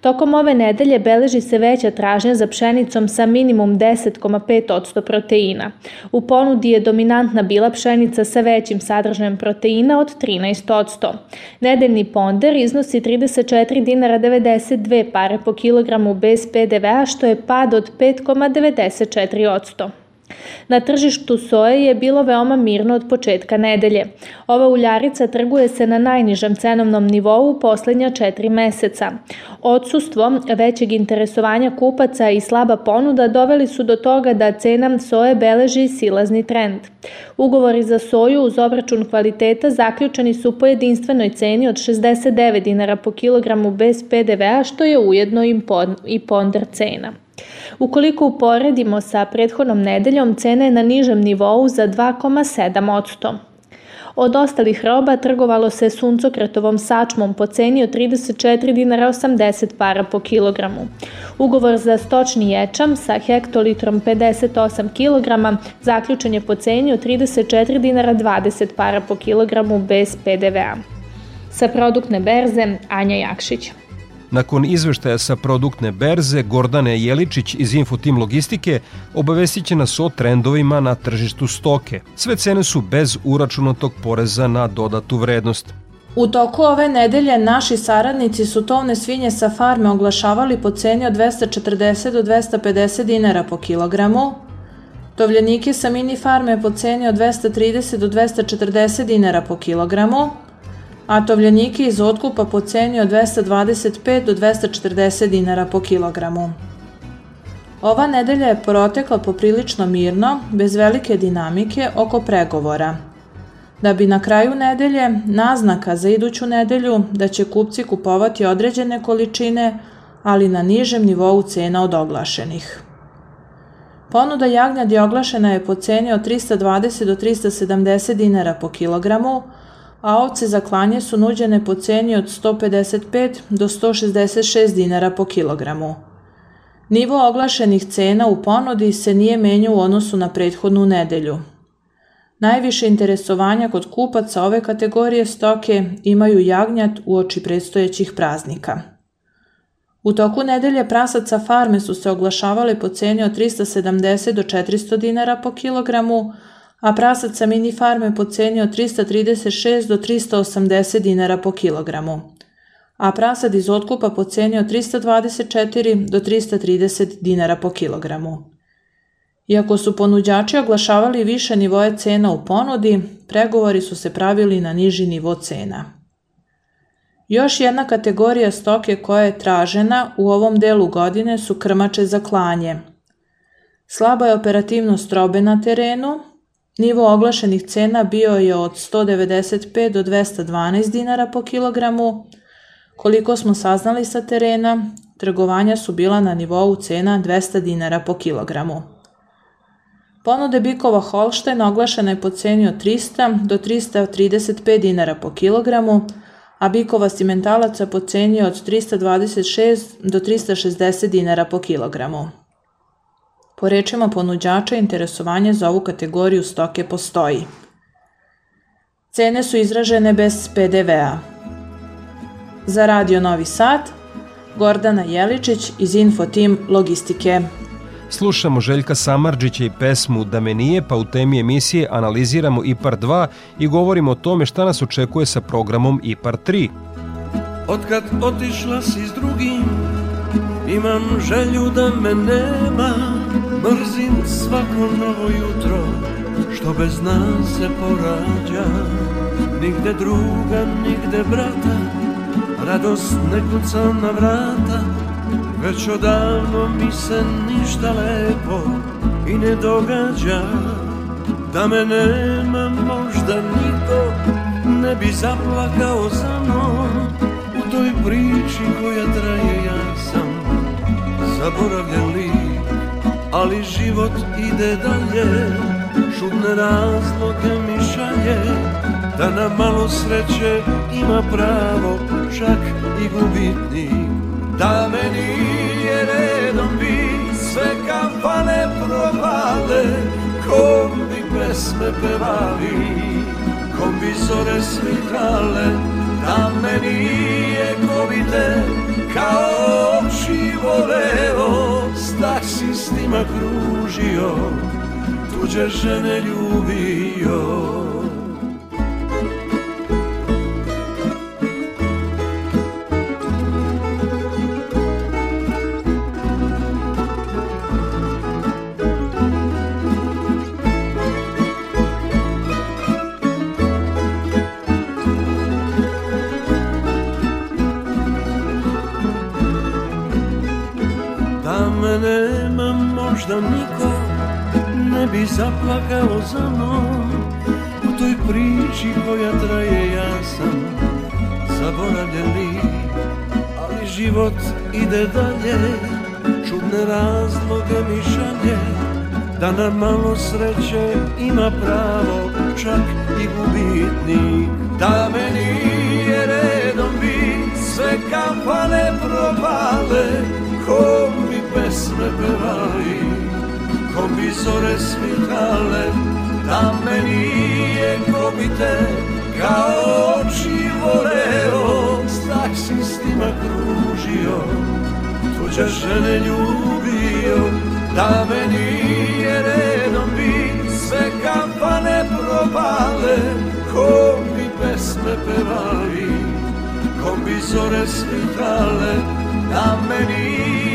Tokom 0.00 0.34
ove 0.34 0.54
nedelje 0.54 0.98
beleži 0.98 1.40
se 1.40 1.58
veća 1.58 1.90
tražnja 1.90 2.34
za 2.34 2.46
pšenicom 2.46 3.08
sa 3.08 3.26
minimum 3.26 3.78
10,5% 3.78 5.00
proteina. 5.00 5.72
U 6.12 6.20
ponudi 6.20 6.70
je 6.70 6.80
dominantna 6.80 7.42
bila 7.42 7.70
pšenica 7.70 8.24
sa 8.24 8.40
većim 8.40 8.80
sadržajem 8.80 9.36
proteina 9.36 10.00
od 10.00 10.16
13%. 10.20 11.12
Nedeljni 11.60 12.04
ponder 12.04 12.56
iznosi 12.56 13.00
34 13.00 13.84
dinara 13.84 14.18
92 14.18 15.12
pare 15.12 15.38
po 15.44 15.52
kilogramu 15.52 16.14
bez 16.14 16.52
PDV-a 16.52 17.06
što 17.06 17.26
je 17.26 17.42
pad 17.46 17.74
od 17.74 17.90
5,94%. 17.98 20.05
Na 20.68 20.80
tržištu 20.80 21.38
soje 21.38 21.84
je 21.84 21.94
bilo 21.94 22.22
veoma 22.22 22.56
mirno 22.56 22.94
od 22.94 23.04
početka 23.08 23.56
nedelje. 23.56 24.06
Ova 24.46 24.68
uljarica 24.68 25.26
trguje 25.26 25.68
se 25.68 25.86
na 25.86 25.98
najnižem 25.98 26.56
cenovnom 26.56 27.06
nivou 27.06 27.50
u 27.50 27.60
posljednja 27.60 28.10
četiri 28.10 28.48
meseca. 28.48 29.12
Odsustvo 29.62 30.32
većeg 30.56 30.92
interesovanja 30.92 31.70
kupaca 31.78 32.30
i 32.30 32.40
slaba 32.40 32.76
ponuda 32.76 33.28
doveli 33.28 33.66
su 33.66 33.82
do 33.82 33.96
toga 33.96 34.34
da 34.34 34.52
cena 34.52 34.98
soje 34.98 35.34
beleži 35.34 35.88
silazni 35.88 36.42
trend. 36.42 36.80
Ugovori 37.36 37.82
za 37.82 37.98
soju 37.98 38.42
uz 38.42 38.58
obračun 38.58 39.04
kvaliteta 39.10 39.70
zaključeni 39.70 40.34
su 40.34 40.58
po 40.58 40.66
jedinstvenoj 40.66 41.30
ceni 41.30 41.68
od 41.68 41.74
69 41.76 42.62
dinara 42.62 42.96
po 42.96 43.10
kilogramu 43.10 43.70
bez 43.70 44.04
PDV-a 44.10 44.64
što 44.64 44.84
je 44.84 44.98
ujedno 44.98 45.44
i 46.06 46.18
ponder 46.18 46.64
cena. 46.72 47.25
Ukoliko 47.78 48.26
uporedimo 48.26 49.00
sa 49.00 49.24
prethodnom 49.24 49.82
nedeljom, 49.82 50.34
cena 50.34 50.64
je 50.64 50.70
na 50.70 50.82
nižem 50.82 51.20
nivou 51.20 51.68
za 51.68 51.88
2,7%. 51.88 53.36
Od 54.16 54.36
ostalih 54.36 54.84
roba 54.84 55.16
trgovalo 55.16 55.70
se 55.70 55.90
suncokretovom 55.90 56.78
sačmom 56.78 57.34
po 57.34 57.46
ceni 57.46 57.82
od 57.82 57.90
34 57.94 58.72
dinara 58.72 59.08
80 59.08 59.74
para 59.78 60.04
po 60.04 60.20
kilogramu. 60.20 60.86
Ugovor 61.38 61.76
za 61.76 61.98
stočni 61.98 62.50
ječam 62.52 62.96
sa 62.96 63.18
hektolitrom 63.18 64.00
58 64.00 64.88
kg 64.88 65.58
zaključen 65.82 66.34
je 66.34 66.40
po 66.40 66.54
ceni 66.54 66.92
od 66.92 67.04
34 67.04 67.78
dinara 67.78 68.14
20 68.14 68.74
para 68.76 69.00
po 69.00 69.16
kilogramu 69.16 69.78
bez 69.78 70.16
PDV-a. 70.24 70.76
Sa 71.50 71.68
produktne 71.68 72.20
berze 72.20 72.78
Anja 72.88 73.16
Jakšić. 73.16 73.85
Nakon 74.36 74.64
izveštaja 74.64 75.18
sa 75.18 75.36
produktne 75.36 75.92
berze, 75.92 76.42
Gordane 76.42 76.98
Jeličić 77.00 77.54
iz 77.58 77.74
Infotim 77.74 78.18
Logistike 78.18 78.80
obavestit 79.14 79.64
će 79.64 79.76
nas 79.76 80.00
o 80.00 80.08
trendovima 80.08 80.80
na 80.80 80.94
tržištu 80.94 81.46
stoke. 81.46 82.00
Sve 82.16 82.36
cene 82.36 82.64
su 82.64 82.80
bez 82.80 83.18
uračunatog 83.24 83.92
poreza 84.02 84.48
na 84.48 84.66
dodatu 84.66 85.16
vrednost. 85.16 85.74
U 86.16 86.26
toku 86.26 86.62
ove 86.62 86.88
nedelje 86.88 87.38
naši 87.38 87.76
saradnici 87.76 88.46
su 88.46 88.66
tovne 88.66 88.96
svinje 88.96 89.30
sa 89.30 89.50
farme 89.50 89.90
oglašavali 89.90 90.58
po 90.62 90.70
ceni 90.70 91.06
od 91.06 91.12
240 91.12 92.12
do 92.12 92.22
250 92.22 93.04
dinara 93.04 93.44
po 93.44 93.56
kilogramu, 93.56 94.34
tovljenike 95.14 95.72
sa 95.72 95.90
mini 95.90 96.16
farme 96.16 96.62
po 96.62 96.70
ceni 96.70 97.08
od 97.08 97.14
230 97.14 97.96
do 97.96 98.08
240 98.08 99.04
dinara 99.04 99.40
po 99.40 99.56
kilogramu, 99.56 100.30
a 101.06 101.26
tovljenike 101.26 101.82
iz 101.82 102.00
otkupa 102.00 102.44
po 102.44 102.60
ceni 102.60 103.00
od 103.00 103.10
225 103.10 104.24
do 104.24 104.34
240 104.34 105.26
dinara 105.26 105.66
po 105.66 105.80
kilogramu. 105.80 106.52
Ova 107.82 108.06
nedelja 108.06 108.46
je 108.46 108.62
protekla 108.62 109.18
poprilično 109.18 109.86
mirno, 109.86 110.40
bez 110.52 110.76
velike 110.76 111.16
dinamike 111.16 111.88
oko 111.96 112.20
pregovora– 112.20 112.96
da 113.82 113.94
bi 113.94 114.06
na 114.06 114.22
kraju 114.22 114.54
nedelje 114.54 115.20
naznaka 115.26 115.96
za 115.96 116.08
iduću 116.08 116.46
nedelju 116.46 117.02
da 117.12 117.28
će 117.28 117.44
kupci 117.44 117.84
kupovati 117.84 118.46
određene 118.46 119.02
količine, 119.02 119.78
ali 120.22 120.48
na 120.48 120.62
nižem 120.62 121.04
nivou 121.04 121.42
cena 121.42 121.82
od 121.82 121.94
oglašenih. 121.94 122.82
Ponuda 124.10 124.46
jagnjadi 124.46 124.98
oglašena 124.98 125.52
je 125.52 125.64
po 125.64 125.74
ceni 125.74 126.12
od 126.12 126.26
320 126.26 127.04
do 127.04 127.14
370 127.14 128.14
dinara 128.14 128.54
po 128.54 128.68
kilogramu, 128.68 129.42
a 130.06 130.18
ovce 130.18 130.46
za 130.46 130.60
klanje 130.60 131.00
su 131.00 131.16
nuđene 131.16 131.64
po 131.64 131.74
ceni 131.74 132.16
od 132.16 132.24
155 132.24 133.38
do 133.50 133.68
166 133.68 134.74
dinara 134.74 135.10
po 135.10 135.24
kilogramu. 135.24 135.94
Nivo 136.88 137.28
oglašenih 137.28 137.86
cena 137.86 138.26
u 138.26 138.42
ponudi 138.42 138.92
se 138.92 139.14
nije 139.14 139.36
menjao 139.36 139.74
u 139.74 139.80
odnosu 139.80 140.16
na 140.16 140.28
prethodnu 140.28 140.86
nedelju, 140.86 141.38
Najviše 142.38 142.86
interesovanja 142.86 143.68
kod 143.68 143.90
kupaca 143.90 144.42
ove 144.42 144.60
kategorije 144.60 145.26
stoke 145.26 145.84
imaju 146.04 146.38
jagnjat 146.38 146.90
u 147.06 147.16
oči 147.16 147.42
predstojećih 147.42 148.12
praznika. 148.16 148.80
U 150.02 150.12
toku 150.12 150.42
nedelje 150.42 150.88
prasaca 150.88 151.38
farme 151.38 151.80
su 151.80 151.94
se 151.94 152.10
oglašavale 152.10 152.78
po 152.80 152.88
ceni 152.88 153.22
od 153.22 153.36
370 153.36 154.32
do 154.32 154.42
400 154.42 154.96
dinara 154.96 155.36
po 155.36 155.52
kilogramu, 155.52 156.32
a 156.80 156.92
prasaca 156.92 157.46
mini 157.46 157.72
farme 157.72 158.14
po 158.14 158.24
ceni 158.24 158.60
od 158.60 158.70
336 158.70 159.86
do 159.86 159.96
380 159.96 160.98
dinara 160.98 161.36
po 161.36 161.52
kilogramu, 161.52 162.20
a 162.96 163.12
prasad 163.12 163.54
iz 163.54 163.70
otkupa 163.70 164.10
po 164.10 164.24
ceni 164.24 164.58
od 164.58 164.66
324 164.66 166.10
do 166.10 166.20
330 166.20 167.16
dinara 167.20 167.56
po 167.56 167.70
kilogramu. 167.70 168.50
Iako 169.48 169.76
su 169.76 169.96
ponuđači 169.96 170.56
oglašavali 170.56 171.24
više 171.24 171.56
nivoje 171.56 171.96
cena 171.96 172.32
u 172.32 172.44
ponudi, 172.44 173.00
pregovori 173.28 173.80
su 173.80 173.96
se 173.96 174.14
pravili 174.14 174.60
na 174.60 174.72
niži 174.72 175.06
nivo 175.06 175.34
cena. 175.34 175.84
Još 177.28 177.60
jedna 177.60 177.86
kategorija 177.86 178.50
stoke 178.50 178.96
koja 178.96 179.22
je 179.22 179.38
tražena 179.38 180.14
u 180.16 180.30
ovom 180.30 180.58
delu 180.58 180.86
godine 180.86 181.38
su 181.38 181.54
krmače 181.54 182.06
za 182.06 182.20
klanje. 182.20 182.76
Slaba 183.86 184.26
je 184.26 184.34
operativnost 184.34 185.12
robe 185.12 185.40
na 185.40 185.60
terenu, 185.64 186.20
nivo 186.78 187.12
oglašenih 187.12 187.66
cena 187.66 188.04
bio 188.04 188.30
je 188.30 188.54
od 188.54 188.72
195 188.72 189.88
do 189.88 190.02
212 190.02 190.90
dinara 190.90 191.26
po 191.26 191.42
kilogramu, 191.42 192.26
koliko 192.96 193.36
smo 193.36 193.54
saznali 193.54 194.04
sa 194.04 194.20
terena, 194.20 194.90
trgovanja 195.16 195.76
su 195.76 195.92
bila 195.92 196.20
na 196.20 196.34
nivou 196.34 196.76
cena 196.76 197.22
200 197.24 197.60
dinara 197.60 198.00
po 198.00 198.14
kilogramu. 198.14 198.82
Ponude 200.24 200.60
bikova 200.60 201.00
Holštajn 201.00 201.62
oglašena 201.62 202.10
je 202.10 202.20
po 202.20 202.30
ceni 202.30 202.68
od 202.68 202.74
300 202.84 203.46
do 203.46 203.58
335 203.58 204.78
dinara 204.78 205.14
po 205.14 205.30
kilogramu, 205.30 206.06
a 206.58 206.68
bikova 206.68 207.08
simentalaca 207.08 207.86
po 207.86 208.00
ceni 208.00 208.42
od 208.42 208.66
326 208.66 209.78
do 210.02 210.18
360 210.18 211.06
dinara 211.06 211.44
po 211.44 211.58
kilogramu. 211.58 212.45
Po 213.58 213.68
rečima 213.68 214.08
ponuđača, 214.08 214.76
interesovanje 214.76 215.52
za 215.52 215.70
ovu 215.70 215.80
kategoriju 215.80 216.42
stoke 216.42 216.84
postoji. 216.84 217.44
Cene 219.10 219.42
su 219.42 219.56
izražene 219.56 220.12
bez 220.12 220.48
PDV-a. 220.54 221.18
Za 222.66 222.86
Radio 222.86 223.20
Novi 223.20 223.44
Sad, 223.44 223.80
Gordana 224.58 225.02
Jeličić 225.02 225.72
iz 225.78 225.94
Infotim 225.94 226.58
Logistike. 226.68 227.40
Slušamo 228.10 228.60
Željka 228.60 228.94
Samarđića 228.94 229.64
i 229.64 229.70
pesmu 229.78 230.24
Da 230.24 230.40
me 230.40 230.54
nije, 230.54 230.82
pa 230.88 230.96
u 230.96 231.04
temi 231.04 231.40
emisije 231.40 231.88
analiziramo 231.90 232.64
IPAR 232.64 232.98
2 232.98 233.26
i 233.58 233.66
govorimo 233.66 234.10
o 234.10 234.14
tome 234.14 234.46
šta 234.46 234.64
nas 234.64 234.82
očekuje 234.82 235.26
sa 235.26 235.40
programom 235.40 236.00
IPAR 236.02 236.36
3. 236.46 236.68
Otkad 237.68 238.04
otišla 238.22 238.82
si 238.82 239.06
s 239.06 239.12
drugim, 239.12 239.64
imam 240.68 241.02
želju 241.28 241.70
da 241.70 241.90
me 242.00 242.14
nema, 242.14 243.15
mrzim 243.74 244.14
svako 244.26 244.96
novo 244.98 245.28
jutro, 245.28 245.78
što 246.54 246.72
bez 246.72 247.02
nas 247.02 247.56
se 247.56 247.68
porađa. 247.80 248.64
Nigde 249.60 249.92
druga, 249.92 250.66
nigde 250.82 251.24
brata, 251.30 251.76
radost 252.66 253.14
ne 253.32 253.40
kuca 253.40 253.92
na 254.02 254.10
vrata, 254.10 254.80
Već 255.62 255.88
odavno 255.88 256.68
mi 256.68 256.92
se 256.92 257.24
ništa 257.48 257.92
lepo 257.92 258.60
i 259.28 259.34
ne 259.34 259.56
događa. 259.56 260.42
Da 261.52 261.66
me 261.66 261.84
nema 261.86 262.68
možda 262.68 263.34
niko 263.36 264.12
ne 264.82 264.94
bi 264.94 265.12
zaplakao 265.12 266.08
za 266.08 266.40
mnom. 266.44 266.88
U 267.58 267.70
toj 267.70 267.90
priči 268.04 268.62
koja 268.82 269.04
traje 269.04 269.64
ja 269.66 269.96
sam 269.96 270.28
zaboravljen 271.38 272.14
lik 272.14 272.45
Ali 273.36 273.62
život 273.62 274.12
ide 274.38 274.76
dalje, 274.76 275.28
šudne 276.18 276.54
razloge 276.54 277.54
mi 277.66 277.84
šalje 277.94 278.40
Da 279.18 279.30
na 279.30 279.48
malo 279.58 279.88
sreće 279.88 280.62
ima 280.94 281.22
pravo 281.32 281.98
čak 282.38 282.58
i 283.04 283.08
gubitnik 283.08 284.08
Da 284.58 284.88
me 284.92 285.10
nije 285.12 286.06
redom 286.06 286.68
bi 286.80 287.08
sve 287.34 287.70
kampane 287.88 288.68
propale 288.78 289.84
Kom 290.48 290.90
bi 291.08 291.38
pesme 291.38 291.92
pevali, 292.00 292.96
kom 293.78 293.94
bi 294.00 294.14
zore 294.28 294.62
svitale 294.62 295.66
Da 296.26 296.50
me 296.62 296.88
nije 296.88 297.74
ko 297.74 298.06
bi 298.10 298.30
te 298.30 298.95
kao 299.16 300.00
oči 300.06 300.52
voleo 300.62 301.94
S 301.94 302.20
taksistima 302.20 303.24
kružio, 303.24 304.30
tuđe 305.32 305.68
žene 305.68 306.20
ljubio 306.20 307.95
zaplakao 335.36 336.20
za 336.32 336.50
mnom 336.50 337.10
U 337.82 337.98
toj 337.98 338.14
priči 338.28 338.88
koja 339.06 339.32
traje 339.32 339.92
ja 339.92 340.22
sam 340.22 340.64
zaboravljeni 341.48 342.60
Ali 343.60 343.86
život 343.86 344.34
ide 344.72 345.06
dalje, 345.06 345.58
čudne 346.48 346.84
razloge 346.88 347.74
mi 347.88 348.02
šalje 348.02 348.58
Da 349.40 349.52
na 349.52 349.70
malo 349.70 350.16
sreće 350.16 350.94
ima 351.20 351.50
pravo 351.64 352.30
čak 352.62 352.80
i 353.22 353.26
gubitnik. 353.36 354.48
Da 354.78 355.08
me 355.12 355.40
nije 355.40 356.26
redom 356.26 356.90
bi 357.00 357.16
sve 357.62 357.98
kampane 358.10 358.92
propale 359.00 360.06
Ko 360.66 361.08
mi 361.30 361.40
pesme 361.54 362.08
pevali 362.18 363.25
ko 363.96 364.08
bi 364.16 364.30
zore 364.44 364.78
svitale 364.78 365.84
Da 366.46 366.74
me 366.84 367.02
nije 367.02 367.98
ko 368.12 368.32
bi 368.38 368.48
te 368.58 368.76
kao 369.40 370.20
oči 370.20 370.70
voleo 370.82 372.08
S 372.08 372.28
taksistima 372.28 373.30
kružio 373.40 374.38
Tuđe 375.38 375.66
žene 375.66 376.18
ljubio 376.18 377.50
Da 377.94 378.26
me 378.30 378.58
nije 378.58 379.42
redom 379.42 380.10
bi 380.16 380.70
sve 380.78 381.10
kampane 381.24 382.04
propale 382.08 383.16
Ko 383.72 384.18
bi 384.36 384.50
pesme 384.60 385.02
pesme 385.02 385.16
pevali 385.26 386.10
Kombi 387.02 387.40
zore 387.40 387.86
svitale 387.86 389.25
Na 389.50 389.76
meni 389.88 390.26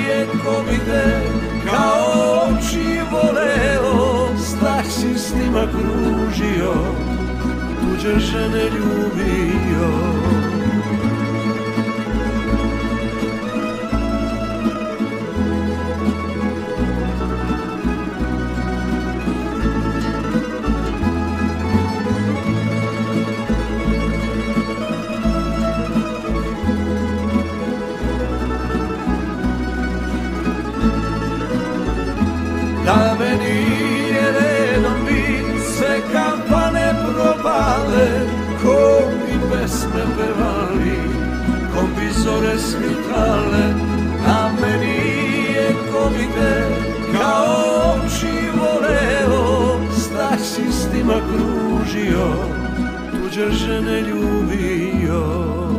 je 0.08 0.28
ko 0.44 0.64
vide 0.70 1.22
Kao 1.70 2.48
oči 2.48 3.00
voleo 3.12 4.38
Strah 4.38 4.86
si 4.86 5.20
s 5.20 5.34
njima 5.36 5.68
kružio 5.72 6.74
Tuđe 7.82 8.20
žene 8.20 8.64
ljubio 8.64 9.92
pesme 39.92 40.06
pevali, 40.16 40.98
ko 41.74 41.82
bi 41.96 42.08
zore 42.24 42.58
svitale 42.58 43.74
Da 44.26 44.52
me 44.62 44.78
nije 44.78 45.76
ko 45.92 46.10
vide 46.10 46.66
kao 47.14 47.96
oči 47.96 48.50
voleo 48.60 49.80
Strah 49.92 50.40
si 50.40 50.72
s 50.72 50.94
njima 50.94 51.14
kružio, 51.14 52.28
tuđe 53.12 53.52
žene 53.52 54.02
ljubio 54.02 55.71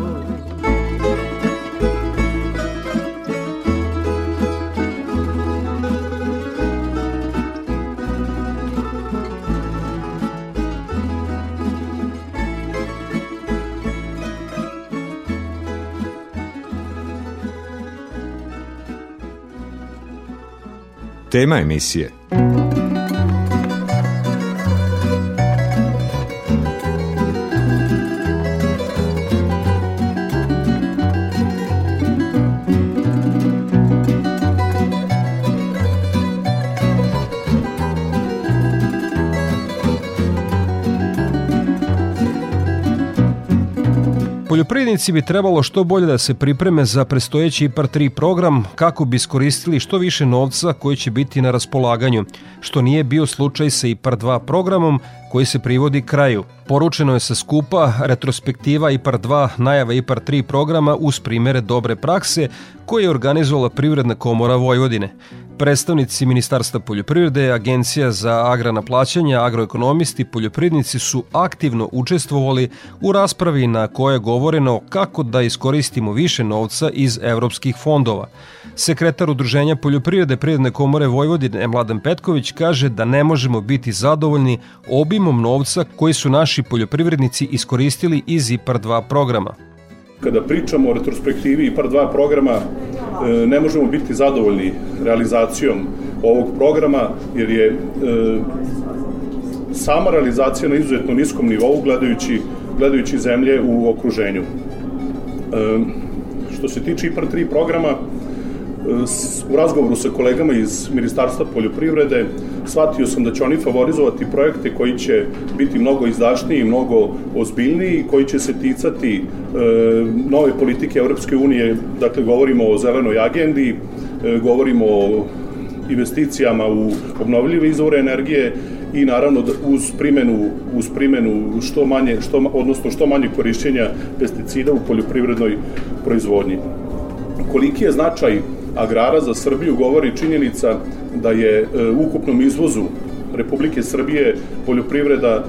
Tema 21.33 21.61
emisije 21.61 22.11
Poljoprivrednici 44.92 45.12
bi 45.12 45.26
trebalo 45.26 45.62
što 45.62 45.85
bolje 45.85 46.07
da 46.07 46.18
se 46.18 46.35
pripreme 46.35 46.85
za 46.85 47.05
prestojeći 47.05 47.64
IPAR 47.64 47.87
3 47.87 48.09
program 48.09 48.64
kako 48.74 49.05
bi 49.05 49.16
iskoristili 49.16 49.81
što 49.81 49.98
više 49.98 50.26
novca 50.26 50.72
koji 50.72 50.96
će 50.96 51.11
biti 51.11 51.42
na 51.42 51.50
raspolaganju, 51.50 52.24
što 52.61 52.83
nije 52.83 53.05
bio 53.05 53.26
slučaj 53.26 53.70
sa 53.70 53.87
IPAR 53.87 54.16
2 54.16 54.38
programom 54.38 55.00
koji 55.31 55.46
se 55.46 55.59
privodi 55.59 56.02
kraju. 56.02 56.44
Poručeno 56.66 57.14
je 57.14 57.20
sa 57.20 57.35
skupa 57.35 57.92
retrospektiva 58.05 58.90
IPAR 58.90 59.18
2 59.18 59.48
najava 59.57 59.94
IPAR 59.94 60.20
3 60.20 60.42
programa 60.42 60.96
uz 60.96 61.20
primere 61.20 61.61
dobre 61.61 61.96
prakse 61.96 62.48
koje 62.87 63.02
je 63.02 63.11
organizovala 63.11 63.70
Privredna 63.70 64.14
komora 64.14 64.57
Vojvodine. 64.57 65.14
Predstavnici 65.59 66.27
Ministarstva 66.27 66.81
poljoprivrede, 66.81 67.53
Agencija 67.53 68.11
za 68.11 68.51
agrana 68.51 68.83
plaćanja, 68.83 69.45
agroekonomisti, 69.45 70.25
poljoprivrednici 70.25 70.99
su 70.99 71.25
aktivno 71.33 71.88
učestvovali 71.93 72.69
u 73.01 73.12
raspravi 73.12 73.67
na 73.67 73.88
koje 73.88 74.15
je 74.15 74.19
govoreno 74.19 74.81
kako 74.88 75.23
da 75.23 75.43
iskoristimo 75.43 76.12
više 76.12 76.45
novca 76.45 76.91
iz 76.91 77.19
evropskih 77.23 77.77
fondova. 77.77 78.29
Sekretar 78.75 79.31
Udruženja 79.31 79.77
poljoprivrede 79.77 80.37
Prijedne 80.37 80.71
komore 80.71 81.07
Vojvodine 81.07 81.67
Mladen 81.67 82.01
Petković 82.01 82.53
kaže 82.53 82.88
da 82.88 83.05
ne 83.05 83.25
možemo 83.25 83.61
biti 83.61 83.93
zadovoljni 83.93 84.59
obimom 84.88 85.43
novca 85.43 85.85
koji 85.97 86.15
su 86.15 86.31
naši 86.31 86.62
poljoprivrednici 86.62 87.45
iskoristili 87.45 88.23
iz 88.27 88.51
IPAR 88.51 88.81
2 88.81 89.03
programa. 89.09 89.55
Kada 90.22 90.40
pričamo 90.40 90.90
o 90.90 90.92
retrospektivi 90.92 91.66
IPAR 91.66 91.88
2 91.88 92.12
programa, 92.12 92.52
e, 92.52 93.46
ne 93.46 93.61
možemo 93.61 93.87
biti 93.87 94.14
zadovoljni 94.14 94.72
realizacijom 95.04 95.87
ovog 96.22 96.46
programa, 96.56 97.08
jer 97.37 97.50
je 97.50 97.66
e, 97.66 97.74
sama 99.72 100.11
realizacija 100.11 100.68
na 100.68 100.74
izuzetno 100.74 101.14
niskom 101.14 101.48
nivou 101.48 101.80
gledajući, 101.82 102.40
gledajući 102.78 103.18
zemlje 103.18 103.61
u 103.61 103.90
okruženju. 103.90 104.42
E, 104.42 104.44
što 106.54 106.68
se 106.68 106.80
tiče 106.80 107.06
IPAR 107.06 107.24
3 107.35 107.48
programa, 107.50 107.88
u 109.53 109.57
razgovoru 109.57 109.97
sa 109.97 110.09
kolegama 110.09 110.53
iz 110.53 110.88
Ministarstva 110.95 111.47
poljoprivrede 111.55 112.27
shvatio 112.66 113.07
sam 113.07 113.25
da 113.25 113.33
će 113.33 113.45
oni 113.45 113.57
favorizovati 113.57 114.27
projekte 114.33 114.75
koji 114.75 114.99
će 114.99 115.25
biti 115.59 115.79
mnogo 115.79 116.07
izdašniji 116.07 116.64
mnogo 116.64 117.09
ozbiljniji, 117.37 118.05
koji 118.11 118.25
će 118.25 118.38
se 118.38 118.53
ticati 118.53 119.16
e, 119.16 119.23
nove 120.31 120.53
politike 120.59 120.99
Evropske 120.99 121.37
unije, 121.37 121.77
dakle 122.01 122.23
govorimo 122.23 122.64
o 122.64 122.79
zelenoj 122.79 123.18
agendi, 123.18 123.77
e, 124.25 124.38
govorimo 124.38 124.85
o 124.88 125.27
investicijama 125.90 126.66
u 126.66 126.90
obnovljive 127.21 127.68
izvore 127.68 127.99
energije 127.99 128.55
i 128.95 129.05
naravno 129.05 129.42
da 129.42 129.53
uz 129.66 129.90
primenu 129.99 130.51
uz 130.75 130.88
primenu 130.95 131.61
što 131.62 131.85
manje 131.87 132.16
što 132.21 132.51
odnosno 132.53 132.90
što 132.90 133.07
manje 133.07 133.29
korišćenja 133.37 133.90
pesticida 134.18 134.73
u 134.73 134.81
poljoprivrednoj 134.87 135.57
proizvodnji. 136.05 136.59
Koliki 137.53 137.85
je 137.85 137.92
značaj 137.92 138.40
agrara 138.76 139.20
za 139.20 139.35
Srbiju 139.35 139.76
govori 139.76 140.16
činjenica 140.16 140.78
da 141.14 141.30
je 141.30 141.61
e, 141.61 141.66
ukupnom 141.90 142.40
izvozu 142.40 142.82
Republike 143.35 143.82
Srbije 143.82 144.37
poljoprivreda, 144.66 145.37
e, 145.37 145.42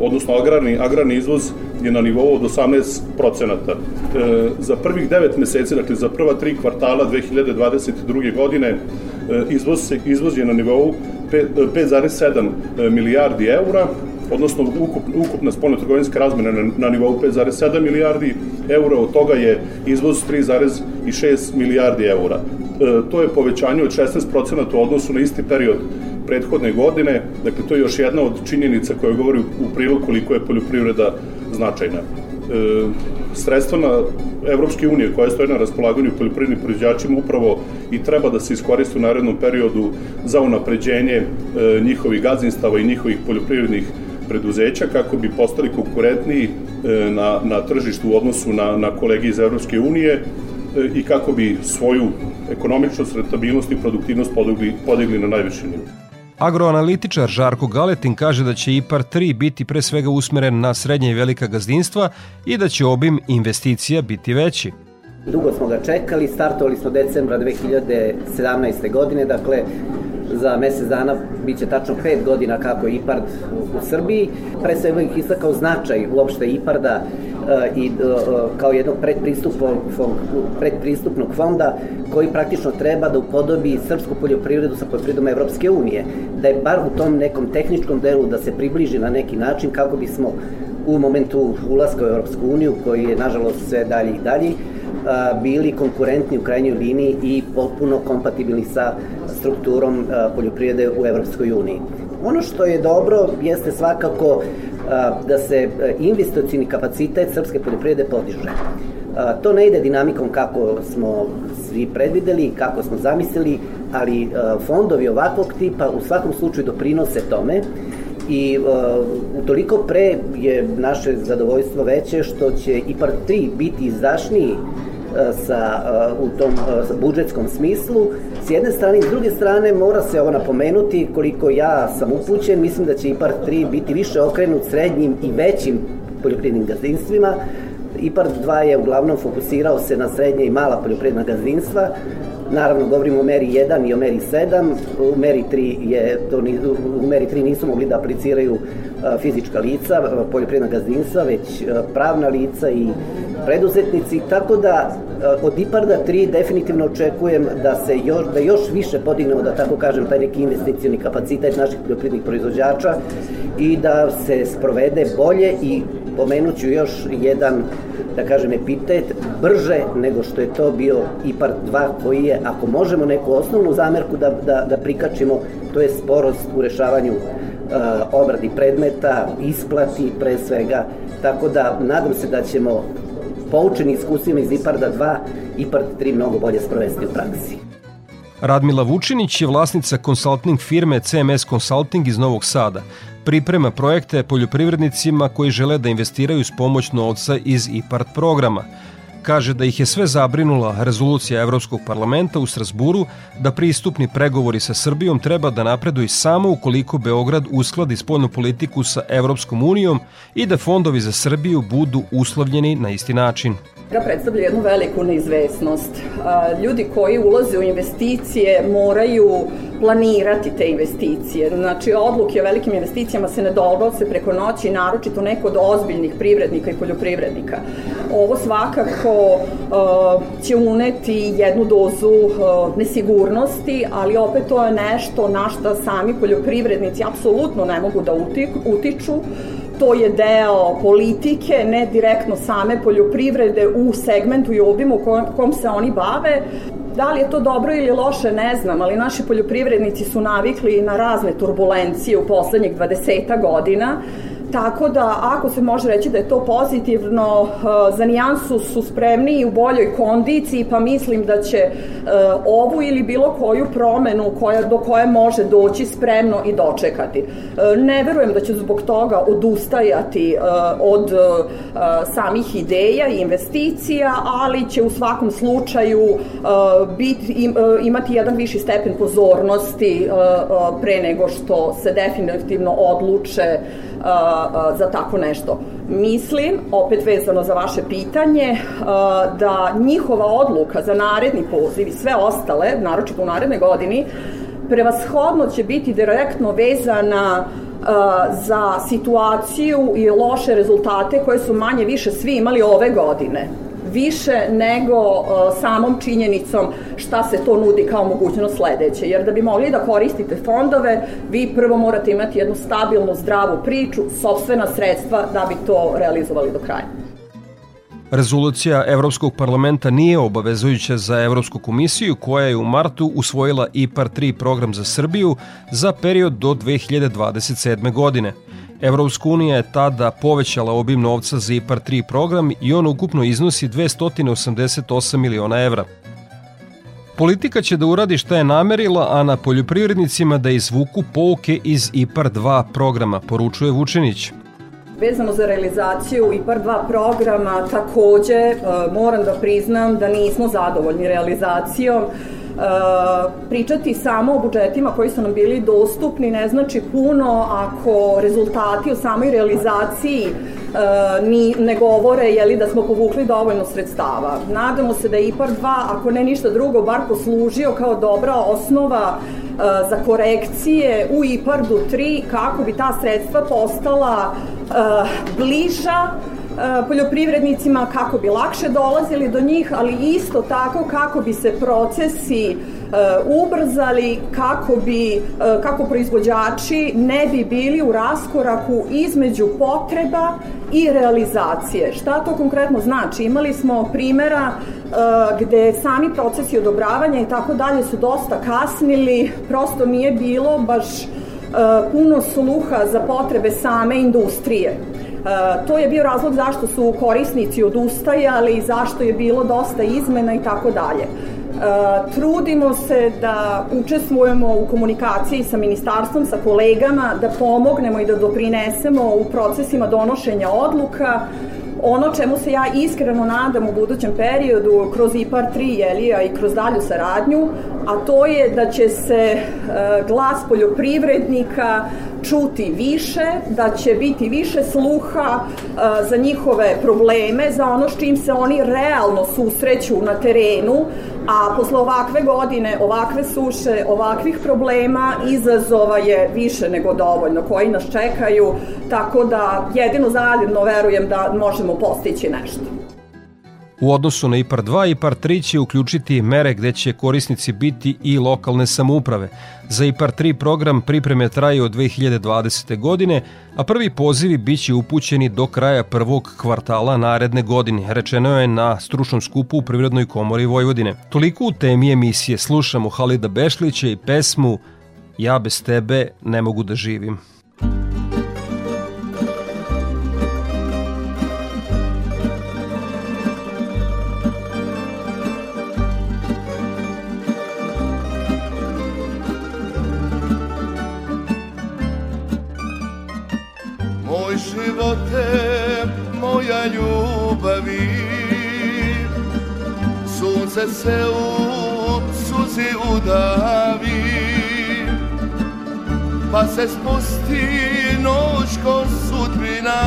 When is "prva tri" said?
6.08-6.56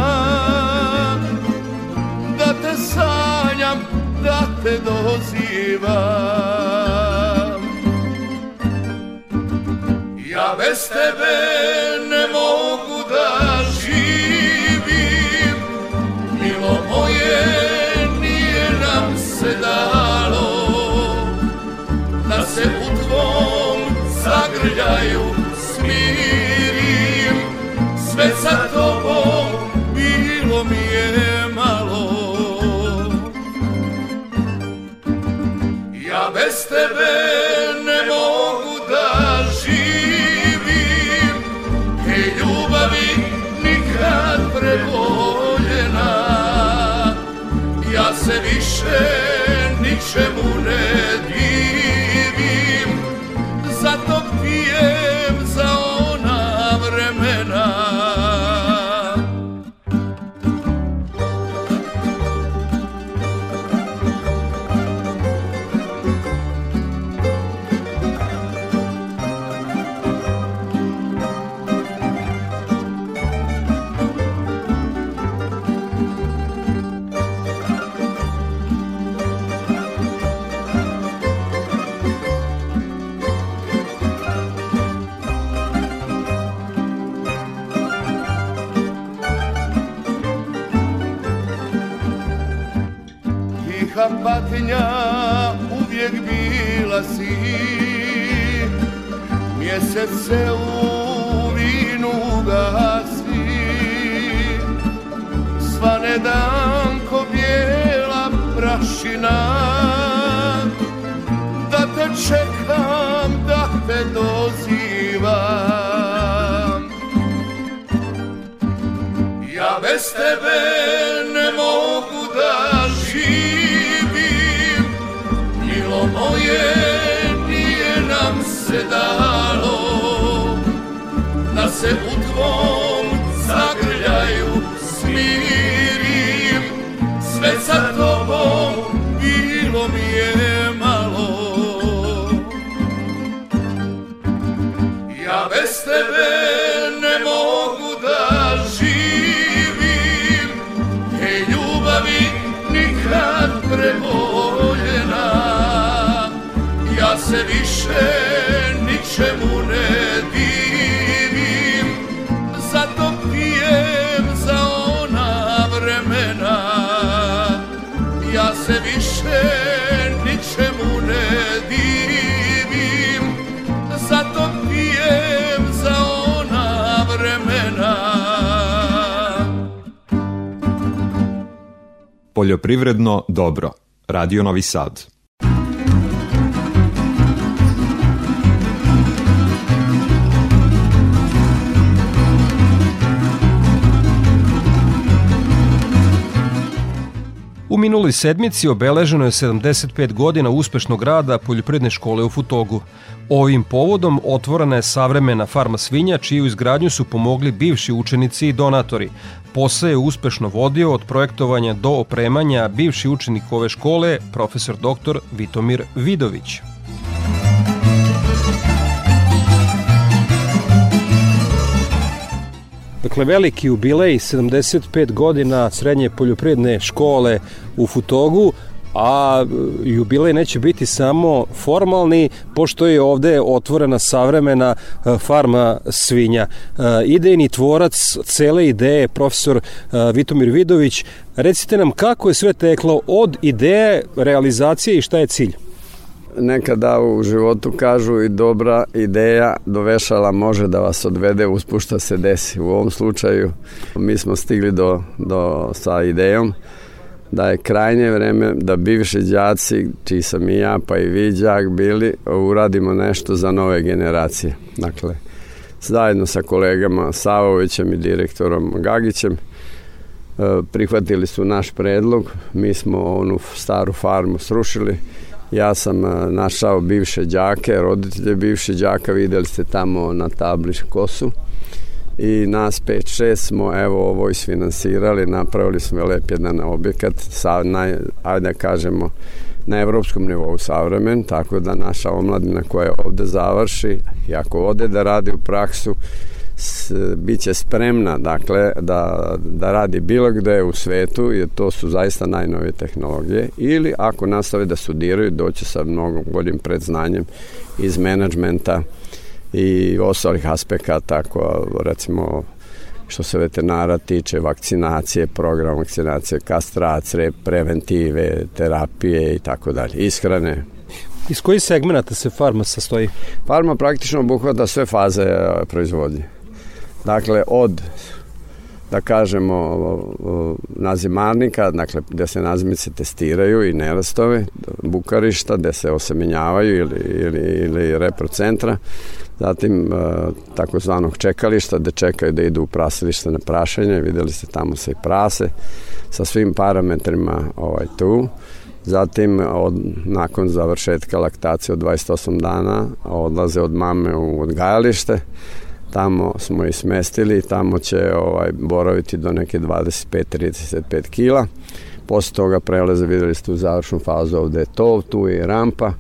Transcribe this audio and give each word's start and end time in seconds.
Da 2.38 2.54
te 2.62 2.78
sanjam, 2.78 3.80
da 4.24 4.42
te 4.64 4.80
dozivam. 4.86 5.90
Ja 10.32 10.56
bez 10.58 10.90
tebe 10.90 11.36
ne 12.10 12.19
se 19.40 19.58
dalo 19.62 20.50
Da 22.30 22.46
se 22.46 22.62
u 22.62 22.98
tvom 22.98 23.80
zagrljaju 24.24 25.22
smirim. 25.58 27.36
Sve 28.12 28.30
sa 28.42 28.68
tobom 28.74 29.46
bilo 29.96 30.64
mi 30.64 30.94
je 30.94 31.48
malo. 31.56 32.10
Ja 36.10 36.32
bez 36.34 36.68
tebe 36.70 37.12
ne 37.86 38.08
mogu 38.08 38.59
ničemu 50.10 50.58
ne 50.58 50.59
nikad 153.80 154.02
preboljena 154.02 155.26
Ja 157.00 157.18
se 157.18 157.38
više 157.48 158.10
ničemu 158.82 159.49
Poljoprivredno 182.40 183.26
dobro. 183.28 183.74
Radio 184.08 184.44
Novi 184.44 184.62
Sad. 184.62 185.19
Minuloj 197.80 198.12
sedmici 198.12 198.68
obeleženo 198.68 199.26
je 199.26 199.32
75 199.32 200.14
godina 200.14 200.50
uspešnog 200.50 201.04
rada 201.04 201.38
Poljopredne 201.38 201.90
škole 201.90 202.24
u 202.24 202.30
Futogu. 202.30 202.82
Ovim 203.30 203.64
povodom 203.64 204.20
otvorena 204.24 204.76
je 204.76 204.82
savremena 204.82 205.46
farma 205.46 205.78
svinja, 205.78 206.18
čiju 206.18 206.46
izgradnju 206.46 206.90
su 206.90 207.06
pomogli 207.06 207.52
bivši 207.52 207.94
učenici 207.94 208.48
i 208.48 208.54
donatori. 208.54 209.10
Posao 209.54 209.90
je 209.90 209.98
uspešno 209.98 210.48
vodio 210.48 210.94
od 210.94 211.04
projektovanja 211.04 211.74
do 211.74 211.90
opremanja 211.90 212.68
bivši 212.68 213.10
učenik 213.10 213.44
ove 213.52 213.70
škole, 213.70 214.20
profesor 214.34 214.76
dr. 214.76 215.20
Vitomir 215.32 215.84
Vidović. 215.96 216.62
Dakle, 223.04 223.26
veliki 223.26 223.68
jubilej, 223.68 224.16
75 224.16 225.12
godina 225.12 225.70
srednje 225.70 226.10
poljoprivredne 226.10 226.80
škole 226.80 227.40
u 227.78 227.88
Futogu, 227.88 228.54
a 228.94 229.46
jubilej 229.84 230.34
neće 230.34 230.60
biti 230.60 230.86
samo 230.86 231.46
formalni, 231.54 232.30
pošto 232.56 232.88
je 232.88 233.02
ovde 233.02 233.42
otvorena 233.42 234.00
savremena 234.00 234.76
e, 234.76 235.18
farma 235.18 235.80
svinja. 235.90 236.48
E, 236.48 236.82
idejni 237.06 237.50
tvorac 237.50 238.18
cele 238.24 238.68
ideje, 238.68 239.08
profesor 239.08 239.58
e, 239.58 239.62
Vitomir 240.14 240.50
Vidović, 240.50 241.06
recite 241.36 241.78
nam 241.78 241.92
kako 241.92 242.28
je 242.28 242.34
sve 242.34 242.54
teklo 242.54 243.02
od 243.08 243.38
ideje, 243.42 244.04
realizacije 244.16 244.98
i 244.98 245.02
šta 245.02 245.18
je 245.18 245.28
cilj? 245.28 245.69
Nekada 246.38 247.00
u 247.00 247.24
životu 247.24 247.72
kažu 247.72 248.22
i 248.22 248.30
dobra 248.30 248.84
ideja 248.94 249.56
dovešala 249.66 250.32
može 250.32 250.68
da 250.68 250.80
vas 250.80 251.06
odvede 251.06 251.48
uspušta 251.48 252.00
se 252.00 252.18
desi. 252.18 252.60
U 252.60 252.68
ovom 252.68 252.92
slučaju 252.92 253.52
mi 253.96 254.18
smo 254.18 254.36
stigli 254.36 254.72
do, 254.72 255.04
do 255.18 255.72
sa 255.74 256.04
idejom 256.04 256.54
da 257.32 257.50
je 257.50 257.58
krajnje 257.58 258.12
vreme 258.12 258.54
da 258.56 258.76
bivši 258.76 259.20
đaci, 259.20 259.88
čiji 260.04 260.22
sam 260.22 260.50
i 260.50 260.58
ja 260.58 260.80
pa 260.88 260.98
i 260.98 261.06
vi 261.06 261.32
đak 261.32 261.70
bili, 261.70 262.14
uradimo 262.26 262.94
nešto 262.94 263.36
za 263.36 263.52
nove 263.52 263.82
generacije. 263.82 264.56
Dakle, 264.78 265.16
zajedno 265.82 266.26
sa 266.26 266.42
kolegama 266.42 267.12
Savovićem 267.12 267.94
i 267.94 267.98
direktorom 267.98 268.74
Gagićem 268.76 269.34
e, 269.34 269.38
prihvatili 270.72 271.28
su 271.28 271.46
naš 271.46 271.72
predlog, 271.72 272.32
mi 272.54 272.74
smo 272.74 273.04
onu 273.04 273.40
staru 273.56 273.94
farmu 273.94 274.38
srušili, 274.38 274.98
ja 275.52 275.76
sam 275.76 276.06
e, 276.06 276.32
našao 276.32 276.82
bivše 276.82 277.26
đake, 277.26 277.76
roditelje 277.76 278.36
bivše 278.36 278.74
đaka, 278.74 279.12
videli 279.12 279.46
ste 279.46 279.64
tamo 279.64 280.14
na 280.14 280.30
tabli 280.30 280.74
kosu. 280.90 281.32
I 282.18 282.48
nas 282.48 282.82
5-6 282.82 283.36
smo 283.36 283.74
evo 283.76 284.10
ovo 284.10 284.30
isfinansirali, 284.30 285.26
napravili 285.26 285.80
smo 285.80 286.06
lep 286.06 286.32
jedan 286.32 286.60
objekat 286.60 287.14
sa, 287.18 287.64
naj, 287.64 287.96
ajde 288.24 288.48
da 288.48 288.54
kažemo, 288.54 289.10
na 289.66 289.80
evropskom 289.80 290.28
nivou 290.28 290.58
savremen, 290.58 291.24
tako 291.24 291.60
da 291.60 291.76
naša 291.76 292.12
omladina 292.12 292.62
koja 292.68 292.92
ovde 293.06 293.26
završi 293.26 294.00
i 294.28 294.36
ako 294.36 294.66
ode 294.66 294.88
da 294.88 295.04
radi 295.04 295.32
u 295.32 295.38
praksu, 295.38 295.96
s, 296.60 296.92
bit 297.16 297.40
će 297.40 297.54
spremna 297.54 298.18
dakle, 298.18 298.72
da, 298.82 299.34
da 299.38 299.72
radi 299.72 300.00
bilo 300.00 300.32
gde 300.32 300.64
u 300.64 300.74
svetu 300.74 301.32
jer 301.32 301.48
to 301.56 301.72
su 301.72 301.90
zaista 301.90 302.26
najnovije 302.26 302.72
tehnologije 302.72 303.50
ili 303.58 303.94
ako 303.98 304.26
nastave 304.26 304.66
da 304.66 304.76
studiraju 304.76 305.32
doće 305.32 305.66
sa 305.66 305.84
mnogo 305.84 306.24
boljim 306.32 306.58
predznanjem 306.58 307.26
iz 307.80 307.98
menadžmenta 307.98 308.82
i 309.54 310.00
ostalih 310.00 310.48
aspekata 310.48 311.16
ako 311.18 311.68
recimo 311.84 312.44
što 313.08 313.24
se 313.24 313.38
veterinara 313.38 313.98
tiče 313.98 314.40
vakcinacije, 314.40 315.28
program 315.28 315.78
vakcinacije, 315.78 316.40
kastracije, 316.40 317.32
preventive, 317.46 318.46
terapije 318.56 319.36
i 319.36 319.40
tako 319.40 319.72
dalje, 319.72 319.94
ishrane. 319.94 320.64
Iz 321.30 321.42
kojih 321.42 321.64
segmenata 321.64 322.16
se 322.16 322.30
farma 322.30 322.64
sastoji? 322.64 323.10
Farma 323.48 323.76
praktično 323.76 324.20
obuhvata 324.20 324.68
sve 324.68 324.86
faze 324.86 325.26
proizvodnje. 325.68 326.39
Dakle, 327.06 327.44
od 327.48 327.82
da 328.92 329.02
kažemo 329.02 330.00
nazimarnika, 330.70 331.72
dakle 331.72 332.02
gde 332.10 332.28
se 332.28 332.42
nazimice 332.42 332.92
testiraju 332.92 333.70
i 333.70 333.74
nerastove, 333.74 334.46
bukarišta 334.84 335.58
gde 335.58 335.74
se 335.74 335.92
osemenjavaju 335.92 336.78
ili, 336.78 337.00
ili, 337.00 337.40
ili 337.40 337.98
reprocentra, 337.98 338.78
zatim 339.40 339.92
takozvanog 340.56 341.18
čekališta 341.18 341.78
gde 341.78 341.92
čekaju 341.92 342.32
da 342.32 342.42
idu 342.42 342.62
u 342.62 342.68
prasilište 342.68 343.32
na 343.32 343.40
prašanje, 343.40 344.02
videli 344.02 344.32
ste 344.32 344.48
tamo 344.48 344.76
se 344.76 344.92
i 344.92 345.02
prase 345.04 345.50
sa 346.10 346.26
svim 346.26 346.54
parametrima 346.54 347.42
ovaj, 347.56 347.86
tu, 347.98 348.28
Zatim, 348.84 349.40
od, 349.54 349.74
nakon 350.06 350.50
završetka 350.50 351.20
laktacije 351.20 351.74
od 351.74 351.80
28 351.80 352.42
dana, 352.42 352.86
odlaze 353.04 353.62
od 353.62 353.74
mame 353.74 354.16
u 354.16 354.42
odgajalište, 354.42 355.20
tamo 355.94 356.34
smo 356.38 356.66
i 356.66 356.72
smestili 356.72 357.42
tamo 357.42 357.80
će 357.80 358.14
ovaj, 358.16 358.50
boraviti 358.52 359.18
do 359.18 359.32
neke 359.32 359.60
25-35 359.60 361.10
kila. 361.10 361.48
Posle 362.06 362.36
toga 362.36 362.60
prelaze, 362.60 363.06
videli 363.06 363.36
ste 363.36 363.52
u 363.52 363.56
završnu 363.56 364.00
fazu 364.00 364.38
ovde 364.38 364.60
je 364.60 364.66
to, 364.76 365.02
tu 365.10 365.28
je 365.28 365.48
rampa 365.48 365.94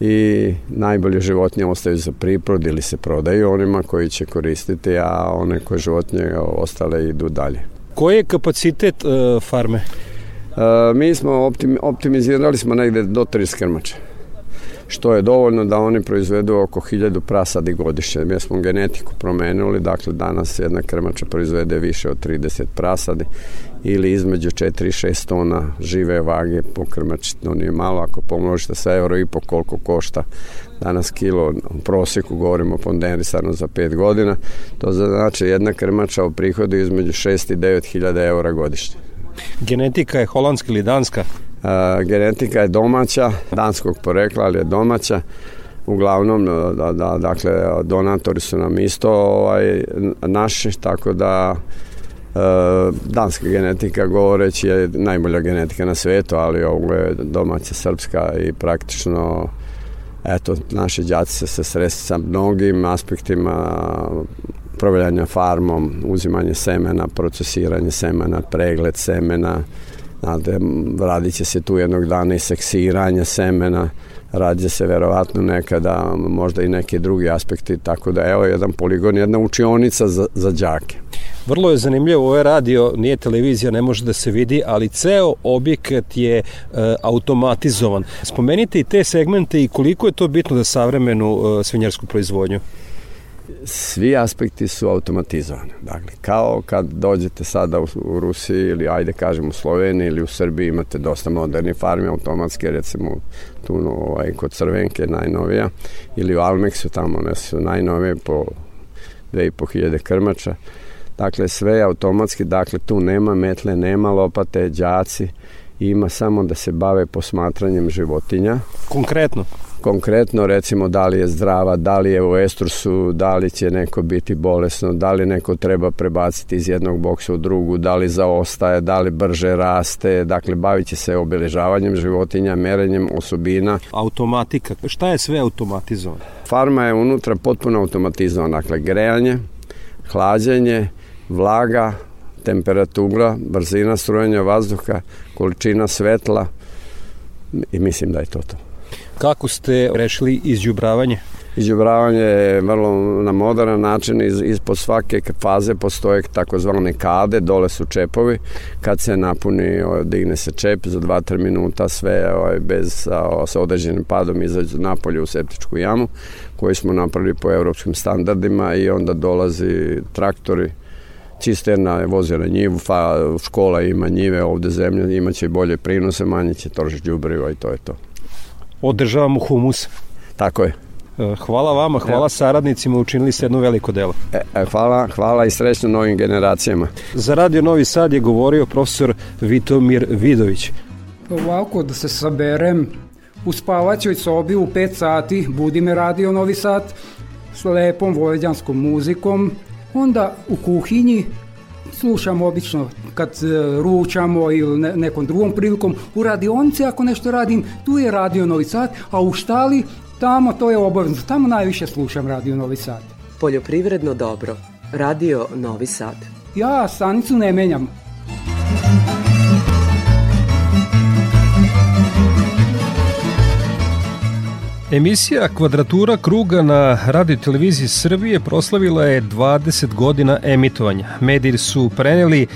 i 0.00 0.54
najbolje 0.68 1.20
životinje 1.20 1.66
ostaju 1.66 1.96
za 1.96 2.12
priprod 2.12 2.66
ili 2.66 2.82
se 2.82 2.96
prodaju 2.96 3.50
onima 3.50 3.82
koji 3.82 4.08
će 4.08 4.24
koristiti, 4.24 4.98
a 4.98 5.30
one 5.34 5.60
koje 5.60 5.78
životinje 5.78 6.24
ostale 6.36 7.08
idu 7.08 7.28
dalje. 7.28 7.60
Koji 7.94 8.16
je 8.16 8.24
kapacitet 8.24 9.04
uh, 9.04 9.42
farme? 9.42 9.84
Uh, 10.50 10.96
mi 10.96 11.14
smo 11.14 11.32
optim, 11.32 11.78
optimizirali 11.82 12.56
smo 12.56 12.74
negde 12.74 13.02
do 13.02 13.24
30 13.24 13.58
krmača 13.58 14.11
što 14.92 15.14
je 15.14 15.22
dovoljno 15.22 15.64
da 15.64 15.78
oni 15.78 16.02
proizvedu 16.02 16.56
oko 16.56 16.80
1000 16.80 17.20
prasadi 17.20 17.72
godišnje. 17.72 18.24
Mi 18.24 18.40
smo 18.40 18.60
genetiku 18.60 19.12
promenuli, 19.18 19.80
dakle 19.80 20.12
danas 20.12 20.58
jedna 20.58 20.82
krmača 20.82 21.26
proizvede 21.26 21.78
više 21.78 22.10
od 22.10 22.26
30 22.26 22.64
prasadi 22.74 23.24
ili 23.84 24.12
između 24.12 24.50
4 24.50 24.84
i 24.84 25.12
6 25.12 25.28
tona 25.28 25.62
žive 25.80 26.20
vage 26.20 26.62
po 26.74 26.84
krmači, 26.84 27.36
to 27.36 27.54
nije 27.54 27.70
malo, 27.70 28.00
ako 28.00 28.20
pomnožite 28.20 28.74
sa 28.74 28.94
euro 28.94 29.18
i 29.18 29.26
po 29.26 29.40
koliko 29.40 29.76
košta 29.76 30.22
danas 30.80 31.10
kilo, 31.10 31.52
u 31.70 31.78
prosjeku 31.78 32.36
govorimo 32.36 32.76
ponderisano 32.78 33.52
za 33.52 33.66
5 33.66 33.96
godina, 33.96 34.36
to 34.78 34.92
znači 34.92 35.46
jedna 35.46 35.72
krmača 35.72 36.24
u 36.24 36.30
prihodu 36.30 36.76
između 36.76 37.12
6 37.12 37.52
i 37.52 37.56
9 37.56 37.86
hiljada 37.86 38.24
eura 38.24 38.52
godišnje. 38.52 38.96
Genetika 39.60 40.18
je 40.18 40.26
holandska 40.26 40.72
ili 40.72 40.82
danska? 40.82 41.24
Genetika 42.04 42.60
je 42.60 42.68
domaća, 42.68 43.30
danskog 43.52 43.98
porekla, 44.02 44.44
ali 44.44 44.58
je 44.58 44.64
domaća. 44.64 45.20
Uglavnom, 45.86 46.48
e, 46.48 46.74
da, 46.74 46.92
da, 46.92 47.18
dakle, 47.18 47.52
donatori 47.84 48.40
su 48.40 48.58
nam 48.58 48.78
isto 48.78 49.10
ovaj, 49.10 49.84
naši, 50.22 50.80
tako 50.80 51.12
da 51.12 51.54
e, 51.54 52.38
danska 53.04 53.48
genetika 53.48 54.06
govoreći 54.06 54.68
je 54.68 54.88
najbolja 54.92 55.40
genetika 55.40 55.84
na 55.84 55.94
svetu, 55.94 56.36
ali 56.36 56.64
ovo 56.64 56.94
je 56.94 57.14
domaća 57.14 57.74
srpska 57.74 58.32
i 58.38 58.52
praktično 58.52 59.48
eto, 60.24 60.54
naši 60.70 61.02
džaci 61.02 61.32
se 61.32 61.46
se 61.46 61.64
sresti 61.64 62.02
sa 62.02 62.18
mnogim 62.18 62.84
aspektima 62.84 63.76
upravljanja 64.74 65.26
farmom, 65.26 65.92
uzimanje 66.04 66.54
semena, 66.54 67.06
procesiranje 67.14 67.90
semena, 67.90 68.40
pregled 68.40 68.96
semena, 68.96 69.58
Znate, 70.22 70.58
radit 71.00 71.34
će 71.34 71.44
se 71.44 71.60
tu 71.60 71.78
jednog 71.78 72.06
dana 72.06 72.34
i 72.34 72.38
seksiranje 72.38 73.24
semena, 73.24 73.90
radit 74.32 74.72
se 74.72 74.86
verovatno 74.86 75.42
nekada 75.42 76.14
možda 76.16 76.62
i 76.62 76.68
neki 76.68 76.98
drugi 76.98 77.30
aspekti, 77.30 77.78
tako 77.78 78.12
da 78.12 78.22
evo 78.22 78.44
jedan 78.44 78.72
poligon, 78.72 79.16
jedna 79.16 79.38
učionica 79.38 80.08
za, 80.08 80.26
za 80.34 80.50
đake. 80.50 80.96
Vrlo 81.46 81.70
je 81.70 81.76
zanimljivo, 81.76 82.22
ovo 82.22 82.36
je 82.36 82.42
radio, 82.42 82.92
nije 82.96 83.16
televizija, 83.16 83.70
ne 83.70 83.82
može 83.82 84.04
da 84.04 84.12
se 84.12 84.30
vidi, 84.30 84.62
ali 84.66 84.88
ceo 84.88 85.34
objekat 85.42 86.16
je 86.16 86.38
e, 86.38 86.42
automatizovan. 87.02 88.04
Spomenite 88.22 88.80
i 88.80 88.84
te 88.84 89.04
segmente 89.04 89.62
i 89.62 89.68
koliko 89.68 90.06
je 90.06 90.12
to 90.12 90.28
bitno 90.28 90.56
za 90.56 90.64
savremenu 90.64 91.58
e, 91.60 91.64
svinjarsku 91.64 92.06
proizvodnju? 92.06 92.60
Svi 93.64 94.16
aspekti 94.16 94.68
su 94.68 94.88
automatizovani. 94.88 95.72
Dakle, 95.82 96.12
kao 96.20 96.62
kad 96.66 96.86
dođete 96.86 97.44
sada 97.44 97.80
u, 97.80 97.86
u 97.94 98.20
Rusiji 98.20 98.68
ili 98.68 98.88
ajde 98.88 99.12
kažem 99.12 99.48
u 99.48 99.52
Sloveniji 99.52 100.06
ili 100.06 100.22
u 100.22 100.26
Srbiji 100.26 100.68
imate 100.68 100.98
dosta 100.98 101.30
moderni 101.30 101.74
farmi 101.74 102.08
automatske, 102.08 102.70
recimo 102.70 103.16
tu 103.66 103.74
ovaj, 103.86 104.32
kod 104.32 104.52
Crvenke 104.52 105.06
najnovija 105.06 105.68
ili 106.16 106.36
u 106.36 106.40
Almeksu 106.40 106.88
tamo 106.88 107.18
one 107.18 107.34
su 107.34 107.60
najnovije 107.60 108.16
po 108.16 108.44
2500 109.32 109.98
krmača. 109.98 110.54
Dakle, 111.18 111.48
sve 111.48 111.72
je 111.72 111.82
automatski, 111.82 112.44
dakle 112.44 112.78
tu 112.78 113.00
nema 113.00 113.34
metle, 113.34 113.76
nema 113.76 114.10
lopate, 114.10 114.68
đaci 114.68 115.28
ima 115.80 116.08
samo 116.08 116.44
da 116.44 116.54
se 116.54 116.72
bave 116.72 117.06
posmatranjem 117.06 117.90
životinja. 117.90 118.58
Konkretno? 118.88 119.44
Konkretno 119.82 120.46
recimo 120.46 120.88
da 120.88 121.06
li 121.06 121.18
je 121.18 121.26
zdrava, 121.28 121.76
da 121.76 121.98
li 121.98 122.10
je 122.10 122.22
u 122.22 122.36
estrusu, 122.36 123.12
da 123.12 123.36
li 123.36 123.50
će 123.50 123.70
neko 123.70 124.02
biti 124.02 124.34
bolesno, 124.34 124.92
da 124.92 125.12
li 125.12 125.26
neko 125.26 125.56
treba 125.56 125.90
prebaciti 125.90 126.56
iz 126.56 126.68
jednog 126.68 127.00
boksa 127.00 127.34
u 127.34 127.36
drugu, 127.36 127.78
da 127.78 127.96
li 127.96 128.08
zaostaje, 128.08 128.80
da 128.80 129.00
li 129.00 129.10
brže 129.10 129.56
raste, 129.56 130.24
dakle 130.24 130.54
bavit 130.54 130.86
će 130.86 130.96
se 130.96 131.16
obeležavanjem 131.16 131.96
životinja, 131.96 132.56
merenjem 132.56 133.08
osobina. 133.16 133.78
Automatika, 133.90 134.74
šta 134.86 135.08
je 135.08 135.18
sve 135.18 135.38
automatizovano? 135.38 136.20
Farma 136.48 136.86
je 136.86 136.94
unutra 136.94 137.36
potpuno 137.36 137.78
automatizovana, 137.78 138.60
dakle 138.60 138.78
grejanje, 138.78 139.38
hlađenje, 140.12 140.88
vlaga, 141.28 141.92
temperatura, 142.44 143.36
brzina 143.38 143.96
strujanja 143.96 144.42
vazduha, 144.42 145.00
količina 145.34 145.88
svetla 145.88 146.46
i 147.72 147.78
mislim 147.78 148.12
da 148.12 148.20
je 148.20 148.26
to 148.26 148.40
to. 148.46 148.71
Kako 149.18 149.48
ste 149.48 149.90
rešili 149.94 150.40
izđubravanje? 150.44 151.18
Izđubravanje 151.56 152.20
je 152.20 152.60
vrlo 152.60 153.22
na 153.22 153.32
modern 153.32 153.80
način, 153.80 154.22
Iz, 154.22 154.42
ispod 154.42 154.78
svake 154.78 155.20
faze 155.40 155.74
postoje 155.74 156.22
takozvane 156.22 156.92
kade, 156.92 157.40
dole 157.40 157.68
su 157.68 157.84
čepovi, 157.84 158.38
kad 158.80 159.00
se 159.00 159.16
napuni, 159.16 159.82
ovaj, 159.82 160.04
digne 160.04 160.36
se 160.36 160.52
čep 160.52 160.86
za 160.86 161.00
2-3 161.00 161.38
minuta, 161.38 161.88
sve 161.88 162.34
ovaj, 162.34 162.58
bez, 162.60 162.92
sa, 162.92 163.46
sa 163.46 163.60
određenim 163.60 164.04
padom 164.04 164.42
izađu 164.42 164.78
napolje 164.78 165.20
u 165.20 165.26
septičku 165.26 165.78
jamu, 165.78 166.08
koju 166.56 166.74
smo 166.74 166.92
napravili 166.92 167.34
po 167.34 167.52
evropskim 167.52 167.94
standardima 167.94 168.74
i 168.74 168.90
onda 168.90 169.12
dolazi 169.12 170.00
traktori, 170.12 170.70
cisterna 171.40 172.04
voze 172.06 172.38
na 172.38 172.46
njivu, 172.46 172.78
fa, 172.78 173.16
škola 173.44 173.82
ima 173.82 174.08
njive 174.08 174.42
ovde 174.42 174.70
zemlje, 174.70 175.16
imaće 175.16 175.48
bolje 175.48 175.76
prinose, 175.76 176.24
manje 176.24 176.54
će 176.54 176.68
trošiti 176.68 177.10
đubriva 177.10 177.50
i 177.50 177.54
to 177.54 177.68
je 177.68 177.78
to. 177.84 177.96
Održavamo 178.82 179.40
humus. 179.40 179.88
Tako 180.36 180.62
je. 180.62 180.74
E, 181.18 181.34
hvala 181.38 181.72
vama, 181.72 181.98
hvala 181.98 182.28
saradnicima, 182.28 182.98
učinili 182.98 183.32
ste 183.32 183.44
jedno 183.44 183.58
veliko 183.58 183.92
delo. 183.92 184.14
E, 184.32 184.40
e, 184.54 184.64
hvala, 184.64 185.08
hvala 185.14 185.44
i 185.44 185.50
srećno 185.50 185.88
novim 185.88 186.16
generacijama. 186.16 186.88
Za 187.14 187.34
Radio 187.34 187.62
Novi 187.62 187.84
Sad 187.84 188.12
je 188.12 188.20
govorio 188.20 188.66
profesor 188.66 189.14
Vitomir 189.40 190.06
Vidović. 190.10 190.70
Ovako, 191.30 191.82
da 191.82 191.94
se 191.94 192.08
saberem, 192.08 192.86
u 193.44 193.52
spavaćoj 193.52 194.14
sobi 194.14 194.54
u 194.54 194.66
5 194.66 194.94
sati 194.94 195.46
budi 195.48 195.80
me 195.80 195.94
Radio 195.94 196.32
Novi 196.32 196.54
Sad 196.54 196.94
s 197.54 197.64
lepom 197.64 198.14
vojeđanskom 198.14 198.90
muzikom, 198.90 199.52
onda 199.94 200.36
u 200.48 200.56
kuhinji 200.56 201.24
slušam 201.92 202.42
obično 202.42 202.88
kad 203.14 203.28
e, 203.28 203.82
ručamo 203.82 204.50
ili 204.50 204.78
ne, 204.78 204.96
nekom 204.96 205.26
drugom 205.26 205.52
prilikom. 205.52 205.94
U 206.14 206.22
radionici 206.22 206.84
ako 206.84 207.04
nešto 207.04 207.30
radim, 207.30 207.64
tu 207.84 207.98
je 207.98 208.10
Radio 208.10 208.46
Novi 208.46 208.64
Sad, 208.64 208.90
a 209.10 209.20
u 209.20 209.32
štali 209.32 209.84
tamo 210.20 210.52
to 210.52 210.70
je 210.70 210.76
obavezno. 210.76 211.22
Tamo 211.28 211.48
najviše 211.48 211.86
slušam 211.86 212.28
Radio 212.28 212.56
Novi 212.56 212.76
Sad. 212.76 213.02
Poljoprivredno 213.40 214.14
dobro. 214.14 214.56
Radio 214.92 215.46
Novi 215.54 215.86
Sad. 215.86 216.16
Ja 216.54 216.88
stanicu 216.88 217.36
ne 217.36 217.52
menjam. 217.52 218.01
Emisija 224.94 225.48
Kvadratura 225.48 226.16
kruga 226.16 226.62
na 226.62 226.98
radio 227.06 227.36
televiziji 227.36 227.88
Srbije 227.88 228.40
proslavila 228.40 229.04
je 229.04 229.22
20 229.22 229.94
godina 229.94 230.38
emitovanja. 230.42 231.06
Mediji 231.20 231.58
su 231.58 231.90
preneli 231.96 232.46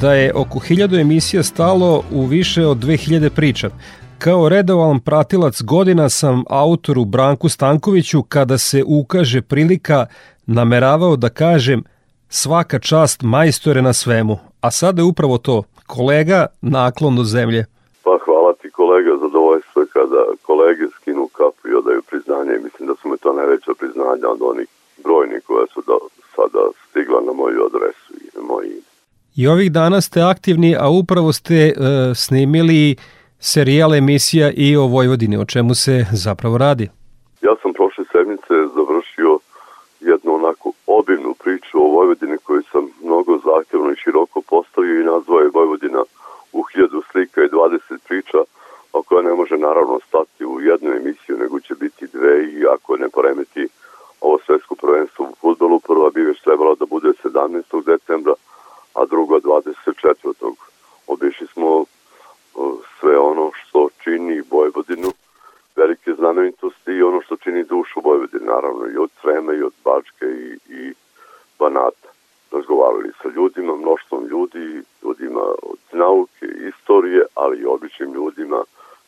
da 0.00 0.12
je 0.14 0.32
oko 0.34 0.58
1000 0.58 1.00
emisija 1.00 1.42
stalo 1.42 2.02
u 2.12 2.26
više 2.26 2.66
od 2.66 2.78
2000 2.78 3.30
priča. 3.30 3.70
Kao 4.18 4.48
redovalan 4.48 5.00
pratilac 5.00 5.62
godina 5.62 6.08
sam 6.08 6.44
autoru 6.50 7.04
Branku 7.04 7.48
Stankoviću 7.48 8.22
kada 8.22 8.58
se 8.58 8.84
ukaže 8.86 9.42
prilika 9.42 10.06
nameravao 10.46 11.16
da 11.16 11.28
kažem 11.28 11.84
svaka 12.28 12.78
čast 12.78 13.22
majstore 13.22 13.82
na 13.82 13.92
svemu. 13.92 14.38
A 14.60 14.70
sada 14.70 15.02
je 15.02 15.06
upravo 15.06 15.38
to, 15.38 15.62
kolega 15.86 16.46
naklon 16.62 17.16
do 17.16 17.24
zemlje. 17.24 17.64
Pa 18.04 18.18
hvala 18.24 18.52
ti 18.62 18.70
kolega, 18.70 19.10
zadovoljstvo 19.20 19.82
je 19.82 19.88
kada 19.92 20.20
kolege 20.42 20.86
skinu 20.96 21.28
kapu 21.32 21.68
i 21.68 21.74
odaju 21.74 22.02
priznanje 22.36 22.58
i 22.58 22.64
mislim 22.64 22.88
da 22.88 22.94
su 23.02 23.08
me 23.08 23.16
to 23.16 23.32
najveća 23.32 23.72
priznanja 23.78 24.28
od 24.28 24.42
onih 24.42 24.66
brojnih 25.04 25.42
koja 25.46 25.66
su 25.66 25.82
do 25.86 25.98
sada 26.36 26.62
stigla 26.90 27.20
na 27.20 27.32
moju 27.32 27.66
adresu 27.66 28.12
i 28.20 28.36
na 28.36 28.42
moj 28.42 28.66
ime. 28.66 28.86
I 29.36 29.48
ovih 29.48 29.72
dana 29.72 30.00
ste 30.00 30.20
aktivni, 30.22 30.76
a 30.80 30.88
upravo 30.88 31.32
ste 31.32 31.54
e, 31.54 31.72
snimili 32.14 32.96
serijal 33.38 33.94
emisija 33.94 34.50
i 34.56 34.76
o 34.76 34.86
Vojvodini, 34.86 35.36
o 35.36 35.44
čemu 35.44 35.74
se 35.74 36.06
zapravo 36.12 36.58
radi. 36.58 36.88
Ja 37.42 37.54
sam 37.62 37.72
prošle 37.72 38.04
sedmice 38.12 38.54
završio 38.76 39.38
jednu 40.00 40.34
onako 40.34 40.72
obimnu 40.86 41.34
priču 41.44 41.78
o 41.78 41.92
Vojvodini 41.96 42.38
koju 42.38 42.62
sam 42.72 42.84
mnogo 43.04 43.38
zahtjevno 43.48 43.90
i 43.92 44.00
široko 44.04 44.42
postavio 44.48 45.00
i 45.00 45.04
nazvao 45.04 45.40
je 45.40 45.54
Vojvodina 45.54 46.02
u 46.52 46.62
hiljadu 46.62 47.02
slika 47.12 47.40
i 47.42 47.48
20 47.48 47.78
priča, 48.08 48.38
a 48.98 49.02
koja 49.02 49.22
ne 49.22 49.34
može 49.34 49.56
naravno 49.58 50.00
stati 50.08 50.44
u 50.44 50.60
jednu 50.60 50.90
emisiju, 50.90 51.36
nego 51.38 51.60
će 51.60 51.74
biti 51.74 52.06
dve 52.06 52.44
i 52.44 52.66
ako 52.74 52.96
ne 52.96 53.08
poremeti 53.08 53.68
ovo 54.20 54.38
svetsko 54.46 54.74
prvenstvo 54.74 55.24
u 55.24 55.34
futbolu, 55.40 55.80
prva 55.80 56.10
bi 56.10 56.22
već 56.22 56.40
trebala 56.40 56.74
da 56.74 56.86
bude 56.86 57.08
17. 57.24 57.84
decembra, 57.84 58.34
a 58.94 59.04
druga 59.06 59.36
24. 59.36 60.54
Obišli 61.06 61.46
smo 61.46 61.84
sve 63.00 63.18
ono 63.18 63.50
što 63.54 63.88
čini 64.04 64.42
Vojvodinu, 64.50 65.10
velike 65.76 66.14
znamenitosti 66.14 66.92
i 66.92 67.02
ono 67.02 67.22
što 67.22 67.36
čini 67.36 67.64
dušu 67.64 68.00
Vojvodine, 68.04 68.44
naravno 68.44 68.86
i 68.86 68.96
od 68.96 69.10
Srema 69.22 69.52
i 69.52 69.62
od 69.62 69.72
Bačke 69.84 70.26
i, 70.26 70.58
i 70.74 70.94
Banata. 71.58 72.08
Razgovarali 72.50 73.10
sa 73.22 73.28
ljudima, 73.28 73.76
mnoštvom 73.76 74.26
ljudi, 74.26 74.82
ljudima 75.02 75.40
od 75.62 75.78
nauke, 75.92 76.46
istorije, 76.68 77.22
ali 77.34 77.58
i 77.58 77.66
običnim 77.66 78.12
ljudima 78.12 78.64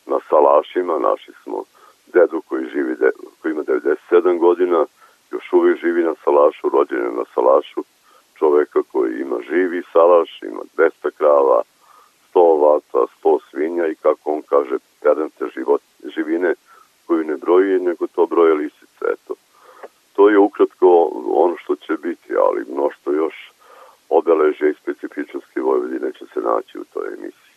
na 0.09 0.19
salašima. 0.31 0.99
Naši 0.99 1.33
smo 1.43 1.63
dedu 2.07 2.43
koji, 2.49 2.65
živi, 2.73 2.97
koji 3.43 3.53
ima 3.53 3.63
97 3.63 4.39
godina, 4.39 4.87
još 5.31 5.53
uvijek 5.53 5.81
živi 5.81 6.03
na 6.03 6.15
salašu, 6.25 6.69
rođen 6.69 6.99
je 6.99 7.13
na 7.13 7.25
salašu, 7.35 7.81
čoveka 8.39 8.81
koji 8.93 9.21
ima 9.21 9.37
živi 9.51 9.83
salaš, 9.93 10.43
ima 10.43 10.63
200 10.77 11.11
krava, 11.19 11.63
100 12.35 12.41
ovaca, 12.41 12.99
100 13.23 13.39
svinja 13.51 13.87
i 13.87 13.95
kako 13.95 14.31
on 14.31 14.43
kaže, 14.43 14.77
pedante 15.03 15.45
život, 15.55 15.83
živine 16.15 16.55
koju 17.07 17.25
ne 17.25 17.37
broji, 17.37 17.79
nego 17.81 18.07
to 18.07 18.27
broje 18.27 18.55
lisice. 18.55 19.05
Eto. 19.13 19.35
To 20.13 20.29
je 20.31 20.39
ukratko 20.39 21.11
ono 21.35 21.57
što 21.57 21.77
će 21.77 21.97
biti, 21.97 22.35
ali 22.47 22.65
mnošto 22.69 23.13
još 23.13 23.53
obeležja 24.09 24.69
i 24.69 24.81
specifičnosti 24.83 25.61
Vojvodine 25.61 26.13
će 26.13 26.25
se 26.35 26.41
naći 26.41 26.79
u 26.79 26.85
toj 26.85 27.09
emisiji. 27.09 27.48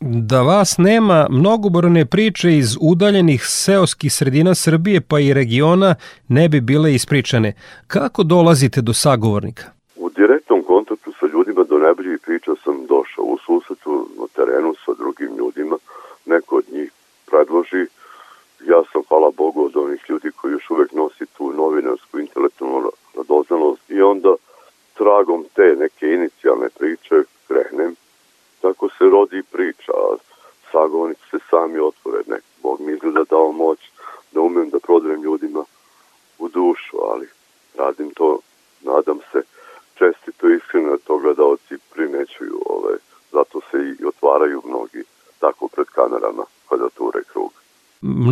Da 0.00 0.42
vas 0.42 0.78
nema 0.78 1.26
mnogoborne 1.30 2.06
priče 2.06 2.56
iz 2.56 2.76
udaljenih 2.80 3.42
seoskih 3.46 4.12
sredina 4.12 4.54
Srbije 4.54 5.00
pa 5.00 5.20
i 5.20 5.32
regiona 5.32 5.94
ne 6.28 6.48
bi 6.48 6.60
bile 6.60 6.94
ispričane. 6.94 7.52
Kako 7.86 8.22
dolazite 8.22 8.80
do 8.82 8.92
sagovornika? 8.92 9.64
U 9.96 10.10
direktnom 10.10 10.62
kontaktu 10.62 11.12
sa 11.20 11.26
ljudima 11.26 11.64
do 11.64 11.78
najboljih 11.78 12.18
priča 12.26 12.50
sam 12.64 12.86
došao 12.86 13.24
u 13.24 13.38
susretu 13.46 14.08
na 14.18 14.26
terenu 14.36 14.74
sa 14.84 14.92
drugim 14.98 15.36
ljudima. 15.38 15.76
Neko 16.26 16.56
od 16.56 16.64
njih 16.72 16.90
predloži. 17.26 17.86
Ja 18.70 18.80
sam, 18.92 19.02
hvala 19.08 19.30
Bogu, 19.36 19.64
od 19.64 19.76
onih 19.76 20.00
ljudi 20.08 20.30
koji 20.36 20.52
još 20.52 20.70
uvek 20.70 20.92
nosi 20.92 21.26
tu 21.36 21.52
novinarsku 21.52 22.18
intelektualnu 22.18 22.90
radoznalost 23.16 23.90
i 23.90 24.00
onda 24.00 24.34
tragom 24.94 25.44
te 25.54 25.76
neke 25.78 26.06
inicijalne 26.06 26.68
priče 26.78 27.16
krenem. 27.48 27.94
Tako 28.60 28.88
se 28.88 29.04
rodi 29.04 29.42
priča, 29.52 29.92
a 29.92 30.16
sagovornici 30.72 31.22
se 31.30 31.38
sami 31.50 31.78
otvore. 31.78 32.18
Nek, 32.26 32.42
Bog 32.62 32.80
mi 32.80 32.92
izgleda 32.92 33.24
dao 33.30 33.52
moć 33.52 33.78
da 34.32 34.40
umem 34.40 34.70
da 34.70 34.78
prodajem 34.78 35.22
ljudima 35.22 35.64
u 36.38 36.48
dušu, 36.48 36.96
ali 37.10 37.28
radim 37.74 38.10
to, 38.10 38.38
nadam 38.80 39.18
se, 39.32 39.42
čestito 39.94 40.48
iskreno 40.48 40.90
da 40.90 40.96
to 40.98 41.18
gledalci 41.18 41.74
primećuju, 41.94 42.62
ove, 42.66 42.94
zato 43.32 43.60
se 43.70 43.78
i 44.00 44.04
otvaraju 44.04 44.62
mnogi 44.64 45.02
tako 45.40 45.68
pred 45.68 45.86
kamerama 45.86 46.44
kvadrature 46.68 47.22
krug. 47.32 47.52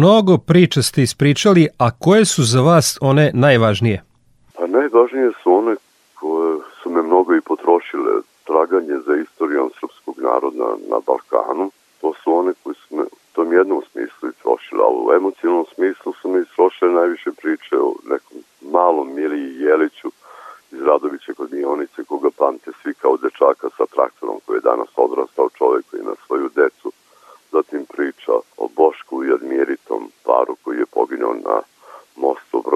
Mnogo 0.05 0.39
priča 0.39 0.83
ste 0.83 1.03
ispričali, 1.03 1.69
a 1.79 1.91
koje 1.99 2.25
su 2.25 2.43
za 2.43 2.61
vas 2.61 2.99
one 3.01 3.31
najvažnije? 3.35 4.03
Pa 4.57 4.67
najvažnije 4.67 5.31
su 5.43 5.55
one 5.55 5.75
koje 6.15 6.59
su 6.83 6.91
me 6.91 7.03
mnogo 7.03 7.35
i 7.35 7.41
potrošile. 7.41 8.13
Traganje 8.47 8.97
za 9.07 9.15
istorijom 9.17 9.71
srpskog 9.81 10.17
naroda 10.19 10.69
na 10.91 10.99
Balkanu. 11.07 11.71
To 12.01 12.13
su 12.21 12.37
one 12.41 12.53
koje 12.63 12.75
su 12.75 12.97
me 12.97 13.03
u 13.03 13.17
tom 13.33 13.53
jednom 13.53 13.83
smislu 13.93 14.29
istrošile, 14.29 14.81
ali 14.87 14.97
u 15.07 15.13
emocionalnom 15.21 15.67
smislu 15.75 16.13
su 16.13 16.29
me 16.29 16.41
istrošile 16.41 16.91
najviše 16.91 17.31
priče 17.43 17.77
o 17.87 17.95
nekom 18.11 18.39
malom 18.77 19.15
Miliji 19.15 19.61
Jeliću 19.67 20.09
iz 20.73 20.81
Radovića 20.89 21.33
kod 21.37 21.53
Mionice, 21.53 22.05
koga 22.09 22.31
pamte 22.39 22.71
svi 22.83 22.95
kao 22.95 23.17
dečaka 23.17 23.69
sa 23.77 23.85
traktorom 23.95 24.37
koji 24.47 24.57
je 24.57 24.69
danas 24.71 24.91
odrastao 24.97 25.49
čovek 25.59 25.85
koji 25.91 26.01
ima 26.01 26.15
svoju 26.27 26.49
decu 26.55 26.93